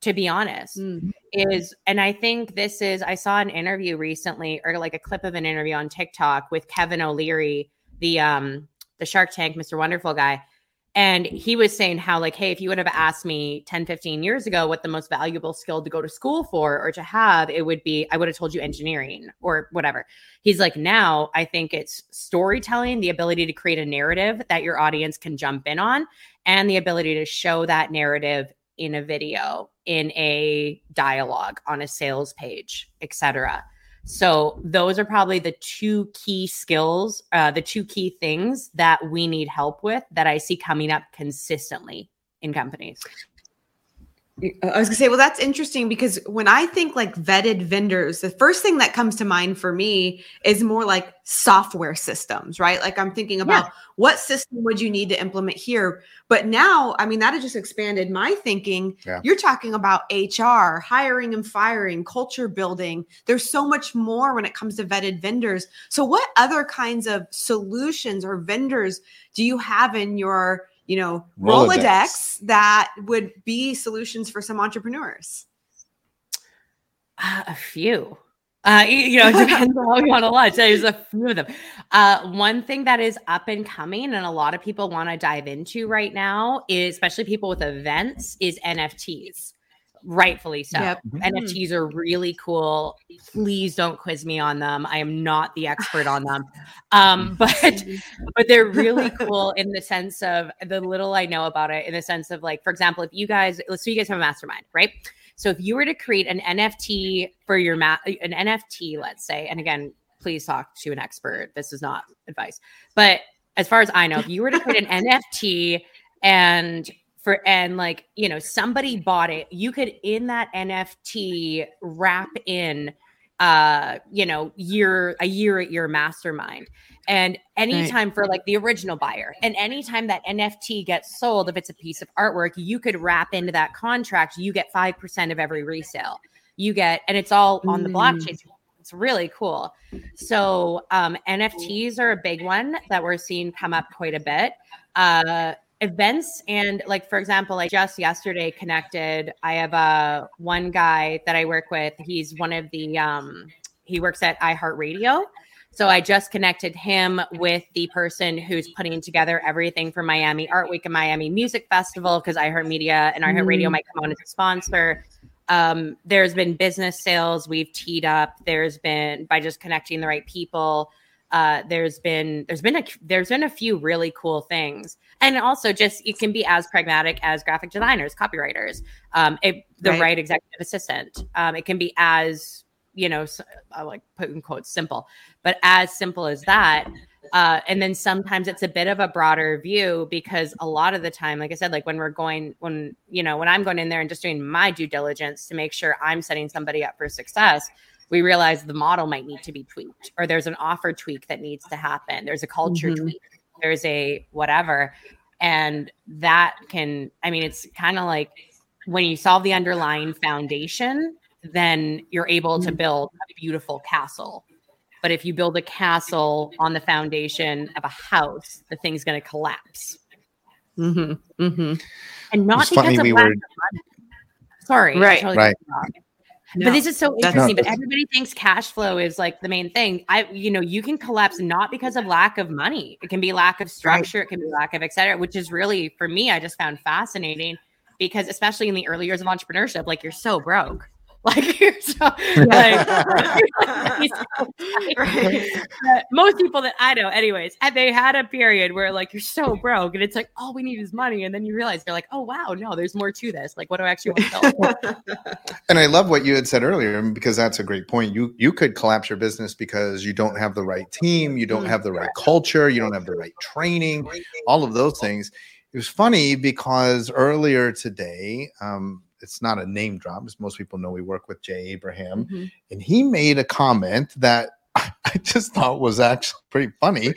to 0.00 0.12
be 0.12 0.28
honest 0.28 0.78
mm-hmm. 0.78 1.10
is 1.32 1.74
and 1.86 2.00
i 2.00 2.12
think 2.12 2.54
this 2.54 2.82
is 2.82 3.02
i 3.02 3.14
saw 3.14 3.38
an 3.38 3.50
interview 3.50 3.96
recently 3.96 4.60
or 4.64 4.78
like 4.78 4.94
a 4.94 4.98
clip 4.98 5.24
of 5.24 5.34
an 5.34 5.46
interview 5.46 5.74
on 5.74 5.88
tiktok 5.88 6.50
with 6.50 6.68
kevin 6.68 7.00
o'leary 7.00 7.70
the 8.00 8.20
um 8.20 8.68
the 8.98 9.06
shark 9.06 9.30
tank 9.30 9.56
mr 9.56 9.76
wonderful 9.76 10.14
guy 10.14 10.42
and 10.96 11.26
he 11.26 11.56
was 11.56 11.76
saying 11.76 11.98
how 11.98 12.18
like 12.18 12.34
hey 12.34 12.50
if 12.50 12.60
you 12.60 12.68
would 12.70 12.78
have 12.78 12.86
asked 12.88 13.24
me 13.24 13.62
10 13.66 13.86
15 13.86 14.22
years 14.22 14.46
ago 14.46 14.66
what 14.66 14.82
the 14.82 14.88
most 14.88 15.08
valuable 15.10 15.52
skill 15.52 15.82
to 15.82 15.90
go 15.90 16.02
to 16.02 16.08
school 16.08 16.42
for 16.44 16.80
or 16.80 16.90
to 16.90 17.02
have 17.02 17.48
it 17.50 17.64
would 17.64 17.82
be 17.84 18.06
i 18.10 18.16
would 18.16 18.26
have 18.26 18.36
told 18.36 18.52
you 18.52 18.60
engineering 18.60 19.28
or 19.42 19.68
whatever 19.72 20.04
he's 20.40 20.58
like 20.58 20.76
now 20.76 21.30
i 21.34 21.44
think 21.44 21.72
it's 21.72 22.02
storytelling 22.10 22.98
the 23.00 23.10
ability 23.10 23.46
to 23.46 23.52
create 23.52 23.78
a 23.78 23.86
narrative 23.86 24.42
that 24.48 24.62
your 24.62 24.80
audience 24.80 25.16
can 25.16 25.36
jump 25.36 25.66
in 25.66 25.78
on 25.78 26.06
and 26.46 26.68
the 26.68 26.76
ability 26.78 27.14
to 27.14 27.24
show 27.24 27.66
that 27.66 27.92
narrative 27.92 28.52
in 28.78 28.94
a 28.94 29.02
video, 29.02 29.70
in 29.84 30.10
a 30.12 30.80
dialogue, 30.92 31.60
on 31.66 31.82
a 31.82 31.88
sales 31.88 32.32
page, 32.34 32.90
etc. 33.00 33.64
So 34.04 34.60
those 34.62 34.98
are 34.98 35.04
probably 35.04 35.40
the 35.40 35.56
two 35.60 36.10
key 36.14 36.46
skills, 36.46 37.22
uh, 37.32 37.50
the 37.50 37.62
two 37.62 37.84
key 37.84 38.16
things 38.20 38.70
that 38.74 39.10
we 39.10 39.26
need 39.26 39.48
help 39.48 39.82
with 39.82 40.04
that 40.12 40.26
I 40.28 40.38
see 40.38 40.56
coming 40.56 40.92
up 40.92 41.02
consistently 41.12 42.10
in 42.40 42.52
companies. 42.52 43.00
I 44.42 44.78
was 44.78 44.88
gonna 44.88 44.96
say, 44.96 45.08
well, 45.08 45.16
that's 45.16 45.40
interesting 45.40 45.88
because 45.88 46.18
when 46.26 46.46
I 46.46 46.66
think 46.66 46.94
like 46.94 47.14
vetted 47.14 47.62
vendors, 47.62 48.20
the 48.20 48.28
first 48.28 48.62
thing 48.62 48.76
that 48.78 48.92
comes 48.92 49.16
to 49.16 49.24
mind 49.24 49.56
for 49.56 49.72
me 49.72 50.22
is 50.44 50.62
more 50.62 50.84
like 50.84 51.14
software 51.24 51.94
systems, 51.94 52.60
right? 52.60 52.78
Like 52.82 52.98
I'm 52.98 53.14
thinking 53.14 53.40
about 53.40 53.64
yeah. 53.64 53.70
what 53.94 54.18
system 54.18 54.62
would 54.62 54.78
you 54.78 54.90
need 54.90 55.08
to 55.08 55.18
implement 55.18 55.56
here. 55.56 56.02
But 56.28 56.44
now, 56.44 56.94
I 56.98 57.06
mean, 57.06 57.18
that 57.20 57.32
has 57.32 57.42
just 57.42 57.56
expanded 57.56 58.10
my 58.10 58.32
thinking. 58.44 58.98
Yeah. 59.06 59.20
You're 59.24 59.36
talking 59.36 59.72
about 59.72 60.02
HR, 60.12 60.80
hiring 60.80 61.32
and 61.32 61.46
firing, 61.46 62.04
culture 62.04 62.46
building. 62.46 63.06
There's 63.24 63.48
so 63.48 63.66
much 63.66 63.94
more 63.94 64.34
when 64.34 64.44
it 64.44 64.52
comes 64.52 64.76
to 64.76 64.84
vetted 64.84 65.22
vendors. 65.22 65.66
So, 65.88 66.04
what 66.04 66.28
other 66.36 66.62
kinds 66.62 67.06
of 67.06 67.26
solutions 67.30 68.22
or 68.22 68.36
vendors 68.36 69.00
do 69.34 69.42
you 69.42 69.56
have 69.56 69.94
in 69.94 70.18
your 70.18 70.68
you 70.86 70.96
know, 70.96 71.26
Rolodex, 71.40 71.78
Rolodex 71.78 72.38
that 72.42 72.92
would 73.04 73.32
be 73.44 73.74
solutions 73.74 74.30
for 74.30 74.40
some 74.40 74.60
entrepreneurs? 74.60 75.46
Uh, 77.18 77.44
a 77.46 77.54
few. 77.54 78.18
Uh, 78.64 78.84
you 78.88 79.20
know, 79.20 79.28
it 79.28 79.46
depends 79.46 79.76
on 79.76 79.86
how 79.86 79.96
you 79.96 80.08
want 80.08 80.24
to 80.24 80.28
launch. 80.28 80.54
There's 80.54 80.82
a 80.82 80.92
few 80.92 81.28
of 81.28 81.36
them. 81.36 81.46
Uh, 81.92 82.28
one 82.30 82.64
thing 82.64 82.82
that 82.84 82.98
is 82.98 83.16
up 83.28 83.46
and 83.46 83.64
coming, 83.64 84.12
and 84.12 84.26
a 84.26 84.30
lot 84.30 84.54
of 84.54 84.60
people 84.60 84.90
want 84.90 85.08
to 85.08 85.16
dive 85.16 85.46
into 85.46 85.86
right 85.86 86.12
now, 86.12 86.64
is 86.68 86.94
especially 86.96 87.24
people 87.24 87.48
with 87.48 87.62
events, 87.62 88.36
is 88.40 88.58
NFTs 88.64 89.52
rightfully 90.06 90.62
so. 90.62 90.78
Yep. 90.78 91.00
NFTs 91.14 91.72
are 91.72 91.86
really 91.88 92.34
cool. 92.34 92.96
Please 93.32 93.74
don't 93.74 93.98
quiz 93.98 94.24
me 94.24 94.38
on 94.38 94.58
them. 94.60 94.86
I 94.86 94.98
am 94.98 95.22
not 95.22 95.54
the 95.54 95.66
expert 95.66 96.06
on 96.06 96.24
them. 96.24 96.44
Um, 96.92 97.34
but 97.38 97.84
but 98.34 98.48
they're 98.48 98.66
really 98.66 99.10
cool 99.18 99.50
in 99.52 99.70
the 99.72 99.82
sense 99.82 100.22
of 100.22 100.50
the 100.66 100.80
little 100.80 101.14
I 101.14 101.26
know 101.26 101.46
about 101.46 101.70
it, 101.70 101.86
in 101.86 101.92
the 101.92 102.02
sense 102.02 102.30
of 102.30 102.42
like, 102.42 102.62
for 102.62 102.70
example, 102.70 103.02
if 103.02 103.10
you 103.12 103.26
guys 103.26 103.60
let's 103.68 103.84
say 103.84 103.90
you 103.90 103.96
guys 103.96 104.08
have 104.08 104.18
a 104.18 104.20
mastermind, 104.20 104.64
right? 104.72 104.92
So 105.34 105.50
if 105.50 105.58
you 105.60 105.74
were 105.74 105.84
to 105.84 105.94
create 105.94 106.26
an 106.26 106.40
NFT 106.40 107.32
for 107.44 107.58
your 107.58 107.76
ma- 107.76 107.98
an 108.06 108.32
NFT, 108.32 108.98
let's 108.98 109.26
say, 109.26 109.48
and 109.48 109.60
again, 109.60 109.92
please 110.20 110.46
talk 110.46 110.74
to 110.76 110.92
an 110.92 110.98
expert. 110.98 111.52
This 111.54 111.72
is 111.72 111.82
not 111.82 112.04
advice. 112.26 112.58
But 112.94 113.20
as 113.56 113.68
far 113.68 113.80
as 113.80 113.90
I 113.92 114.06
know, 114.06 114.18
if 114.18 114.28
you 114.28 114.42
were 114.42 114.50
to 114.50 114.60
create 114.60 114.86
an 114.88 115.04
NFT 115.36 115.82
and 116.22 116.90
for 117.26 117.40
and 117.44 117.76
like 117.76 118.04
you 118.14 118.28
know 118.28 118.38
somebody 118.38 119.00
bought 119.00 119.30
it. 119.30 119.48
You 119.50 119.72
could 119.72 119.92
in 120.04 120.28
that 120.28 120.48
nft 120.54 121.66
wrap 121.82 122.28
in 122.46 122.94
uh 123.40 123.98
you 124.12 124.24
know 124.24 124.52
year 124.54 125.16
a 125.18 125.26
year 125.26 125.58
at 125.58 125.72
your 125.72 125.88
mastermind. 125.88 126.68
And 127.08 127.36
anytime 127.56 128.08
right. 128.10 128.14
for 128.14 128.28
like 128.28 128.44
the 128.44 128.56
original 128.56 128.94
buyer 128.94 129.34
and 129.42 129.56
anytime 129.56 130.06
that 130.06 130.24
nft 130.24 130.86
gets 130.86 131.18
sold 131.18 131.48
if 131.48 131.56
it's 131.56 131.68
a 131.68 131.74
piece 131.74 132.00
of 132.00 132.06
artwork 132.16 132.52
you 132.54 132.78
could 132.78 132.94
wrap 132.94 133.34
into 133.34 133.50
that 133.50 133.74
contract 133.74 134.36
you 134.36 134.52
get 134.52 134.72
5% 134.72 135.32
of 135.32 135.40
every 135.40 135.64
resale. 135.64 136.20
You 136.54 136.74
get 136.74 137.00
and 137.08 137.16
it's 137.16 137.32
all 137.32 137.60
on 137.66 137.82
the 137.82 137.88
blockchain. 137.88 138.38
Mm. 138.38 138.50
it's 138.78 138.92
really 138.92 139.32
cool. 139.36 139.74
So 140.14 140.86
um 140.92 141.16
nfts 141.28 141.98
are 141.98 142.12
a 142.12 142.16
big 142.22 142.44
one 142.44 142.76
that 142.88 143.02
we're 143.02 143.18
seeing 143.18 143.50
come 143.50 143.74
up 143.74 143.86
quite 143.96 144.14
a 144.14 144.20
bit. 144.20 144.52
Uh 144.94 145.54
events 145.82 146.42
and 146.48 146.82
like 146.86 147.08
for 147.08 147.18
example 147.18 147.58
i 147.58 147.68
just 147.68 147.98
yesterday 147.98 148.50
connected 148.50 149.32
i 149.42 149.52
have 149.54 149.74
a 149.74 149.76
uh, 149.76 150.26
one 150.38 150.70
guy 150.70 151.20
that 151.26 151.36
i 151.36 151.44
work 151.44 151.70
with 151.70 151.92
he's 151.98 152.34
one 152.38 152.52
of 152.52 152.70
the 152.70 152.96
um 152.96 153.46
he 153.84 154.00
works 154.00 154.22
at 154.22 154.40
iheartradio 154.40 155.22
so 155.72 155.86
i 155.86 156.00
just 156.00 156.30
connected 156.30 156.74
him 156.74 157.20
with 157.32 157.62
the 157.74 157.86
person 157.88 158.38
who's 158.38 158.68
putting 158.68 159.02
together 159.02 159.42
everything 159.46 159.92
for 159.92 160.02
miami 160.02 160.48
art 160.48 160.70
week 160.70 160.86
and 160.86 160.94
miami 160.94 161.28
music 161.28 161.66
festival 161.68 162.20
because 162.20 162.36
iheartmedia 162.36 163.12
and 163.14 163.22
iheartradio 163.22 163.66
mm. 163.66 163.72
might 163.72 163.84
come 163.92 164.02
on 164.02 164.10
as 164.10 164.16
a 164.24 164.26
sponsor 164.26 165.04
um, 165.48 165.96
there's 166.04 166.34
been 166.34 166.56
business 166.56 167.02
sales 167.02 167.48
we've 167.48 167.72
teed 167.72 168.04
up. 168.04 168.34
There's 168.46 168.78
been 168.78 169.26
by 169.26 169.40
just 169.40 169.60
connecting 169.60 170.00
the 170.00 170.06
right 170.06 170.26
people. 170.26 170.90
Uh, 171.32 171.62
there's 171.68 171.98
been 171.98 172.44
there's 172.46 172.62
been 172.62 172.76
a 172.76 172.84
there's 173.02 173.28
been 173.28 173.42
a 173.42 173.50
few 173.50 173.76
really 173.76 174.12
cool 174.16 174.42
things, 174.42 174.96
and 175.20 175.36
also 175.36 175.72
just 175.72 176.00
it 176.06 176.18
can 176.18 176.32
be 176.32 176.44
as 176.46 176.66
pragmatic 176.68 177.18
as 177.22 177.42
graphic 177.42 177.70
designers, 177.70 178.14
copywriters, 178.14 178.82
um, 179.12 179.36
it, 179.42 179.64
the 179.80 179.90
right. 179.90 180.00
right 180.00 180.18
executive 180.18 180.60
assistant. 180.60 181.24
Um, 181.34 181.56
it 181.56 181.64
can 181.64 181.78
be 181.78 181.92
as 181.96 182.64
you 182.96 183.08
know, 183.10 183.26
I 183.70 183.82
like 183.82 184.00
put 184.16 184.30
in 184.30 184.42
quotes 184.42 184.68
simple, 184.70 185.06
but 185.44 185.58
as 185.62 185.96
simple 185.96 186.26
as 186.26 186.42
that. 186.42 186.90
Uh, 187.32 187.60
and 187.68 187.82
then 187.82 187.94
sometimes 187.94 188.48
it's 188.48 188.62
a 188.62 188.68
bit 188.68 188.86
of 188.86 189.00
a 189.00 189.08
broader 189.08 189.60
view 189.62 190.08
because 190.10 190.54
a 190.60 190.66
lot 190.66 190.94
of 190.94 191.02
the 191.02 191.10
time, 191.10 191.38
like 191.38 191.52
I 191.52 191.56
said, 191.56 191.72
like 191.72 191.84
when 191.84 191.98
we're 191.98 192.08
going, 192.08 192.54
when, 192.60 192.96
you 193.08 193.22
know, 193.22 193.36
when 193.36 193.48
I'm 193.48 193.64
going 193.64 193.78
in 193.78 193.88
there 193.88 194.00
and 194.00 194.08
just 194.08 194.22
doing 194.22 194.42
my 194.42 194.70
due 194.70 194.86
diligence 194.86 195.46
to 195.48 195.54
make 195.54 195.72
sure 195.72 195.96
I'm 196.02 196.22
setting 196.22 196.48
somebody 196.48 196.84
up 196.84 196.96
for 196.96 197.08
success, 197.08 197.68
we 198.10 198.22
realize 198.22 198.64
the 198.64 198.74
model 198.74 199.06
might 199.06 199.26
need 199.26 199.42
to 199.42 199.52
be 199.52 199.64
tweaked 199.64 200.12
or 200.18 200.26
there's 200.26 200.46
an 200.46 200.54
offer 200.56 200.92
tweak 200.92 201.26
that 201.28 201.40
needs 201.40 201.64
to 201.68 201.76
happen. 201.76 202.24
There's 202.24 202.42
a 202.42 202.46
culture 202.46 202.88
mm-hmm. 202.88 203.02
tweak, 203.02 203.22
there's 203.60 203.84
a 203.84 204.26
whatever. 204.30 204.94
And 205.40 205.90
that 206.06 206.56
can, 206.68 207.10
I 207.22 207.30
mean, 207.30 207.42
it's 207.42 207.66
kind 207.76 207.98
of 207.98 208.06
like 208.06 208.30
when 208.86 209.04
you 209.04 209.16
solve 209.16 209.42
the 209.42 209.52
underlying 209.52 210.14
foundation, 210.14 211.16
then 211.42 212.06
you're 212.10 212.28
able 212.28 212.58
to 212.60 212.68
mm-hmm. 212.68 212.76
build 212.76 213.10
a 213.30 213.34
beautiful 213.34 213.82
castle. 213.88 214.44
But 215.02 215.10
if 215.10 215.24
you 215.24 215.34
build 215.34 215.56
a 215.56 215.62
castle 215.62 216.52
on 216.58 216.72
the 216.72 216.80
foundation 216.80 217.70
of 217.76 217.84
a 217.84 217.88
house, 217.88 218.62
the 218.70 218.76
thing's 218.76 219.04
going 219.04 219.20
to 219.20 219.28
collapse. 219.28 219.98
Mm-hmm. 220.78 221.42
Mm-hmm. 221.44 221.74
And 222.32 222.46
not 222.46 222.62
it's 222.62 222.70
because 222.70 222.98
of 222.98 223.02
we 223.02 223.12
were... 223.12 223.34
Sorry, 224.64 224.98
right, 224.98 225.22
right. 225.22 225.54
No, 226.54 226.66
but 226.66 226.72
this 226.72 226.86
is 226.86 226.96
so 226.96 227.16
interesting. 227.16 227.56
but 227.56 227.66
everybody 227.66 228.06
thinks 228.12 228.32
cash 228.32 228.70
flow 228.70 228.98
is 228.98 229.18
like 229.18 229.40
the 229.40 229.48
main 229.48 229.70
thing. 229.70 230.04
I, 230.08 230.24
you 230.30 230.50
know, 230.50 230.60
you 230.60 230.82
can 230.82 230.96
collapse 230.96 231.40
not 231.40 231.70
because 231.70 231.96
of 231.96 232.06
lack 232.06 232.38
of 232.38 232.50
money. 232.50 232.98
It 233.02 233.10
can 233.10 233.20
be 233.20 233.32
lack 233.32 233.60
of 233.60 233.70
structure. 233.70 234.18
Right. 234.18 234.24
It 234.24 234.28
can 234.28 234.40
be 234.40 234.46
lack 234.46 234.72
of 234.74 234.82
et 234.82 234.92
cetera, 234.92 235.16
which 235.18 235.34
is 235.34 235.50
really 235.50 235.94
for 235.98 236.06
me. 236.06 236.30
I 236.30 236.38
just 236.38 236.56
found 236.56 236.78
fascinating 236.80 237.56
because 237.98 238.28
especially 238.28 238.68
in 238.68 238.74
the 238.74 238.86
early 238.86 239.06
years 239.06 239.20
of 239.20 239.26
entrepreneurship, 239.26 239.86
like 239.86 240.02
you're 240.02 240.12
so 240.12 240.38
broke 240.38 240.88
like 241.26 241.60
you're 241.60 241.80
so 241.80 242.04
like, 242.36 242.86
right. 244.96 245.50
most 246.12 246.38
people 246.38 246.62
that 246.62 246.74
I 246.78 246.94
know, 246.94 247.08
anyways, 247.08 247.56
and 247.60 247.74
they 247.74 247.92
had 247.92 248.14
a 248.14 248.24
period 248.24 248.72
where 248.72 248.92
like 248.92 249.12
you're 249.12 249.20
so 249.20 249.56
broke, 249.56 249.94
and 249.94 250.02
it's 250.02 250.14
like 250.14 250.30
all 250.36 250.54
we 250.54 250.62
need 250.62 250.78
is 250.78 250.92
money, 250.92 251.24
and 251.24 251.34
then 251.34 251.44
you 251.44 251.54
realize 251.54 251.82
you're 251.86 251.94
like, 251.94 252.06
oh 252.12 252.20
wow, 252.20 252.54
no, 252.56 252.76
there's 252.76 252.94
more 252.94 253.10
to 253.10 253.32
this. 253.32 253.54
Like, 253.56 253.68
what 253.70 253.78
do 253.78 253.84
I 253.84 253.88
actually 253.88 254.12
want 254.12 254.54
to 254.54 254.76
sell? 254.82 255.02
and 255.68 255.78
I 255.78 255.86
love 255.86 256.08
what 256.08 256.24
you 256.24 256.34
had 256.34 256.46
said 256.46 256.62
earlier 256.62 257.02
because 257.02 257.36
that's 257.36 257.58
a 257.58 257.64
great 257.64 257.88
point. 257.88 258.14
You 258.14 258.34
you 258.38 258.52
could 258.52 258.76
collapse 258.76 259.10
your 259.10 259.16
business 259.16 259.54
because 259.54 260.04
you 260.04 260.12
don't 260.12 260.38
have 260.38 260.54
the 260.54 260.62
right 260.62 260.90
team, 260.92 261.36
you 261.36 261.46
don't 261.46 261.66
have 261.66 261.82
the 261.82 261.92
right 261.92 262.10
culture, 262.16 262.68
you 262.68 262.80
don't 262.80 262.94
have 262.94 263.06
the 263.06 263.16
right 263.16 263.34
training, 263.40 264.08
all 264.46 264.62
of 264.62 264.74
those 264.74 264.98
things. 265.00 265.30
It 265.72 265.76
was 265.76 265.88
funny 265.88 266.36
because 266.36 267.10
earlier 267.10 267.72
today, 267.72 268.50
um, 268.60 269.02
it's 269.20 269.42
not 269.42 269.58
a 269.58 269.66
name 269.66 269.98
drop, 269.98 270.24
as 270.26 270.38
most 270.40 270.58
people 270.58 270.78
know 270.78 270.90
we 270.90 271.02
work 271.02 271.28
with 271.28 271.42
Jay 271.42 271.68
Abraham, 271.68 272.24
mm-hmm. 272.24 272.44
and 272.70 272.82
he 272.82 273.02
made 273.02 273.38
a 273.38 273.44
comment 273.44 274.12
that 274.16 274.50
I 274.74 275.18
just 275.22 275.54
thought 275.54 275.80
was 275.80 276.00
actually 276.00 276.40
pretty 276.50 276.72
funny. 276.80 277.14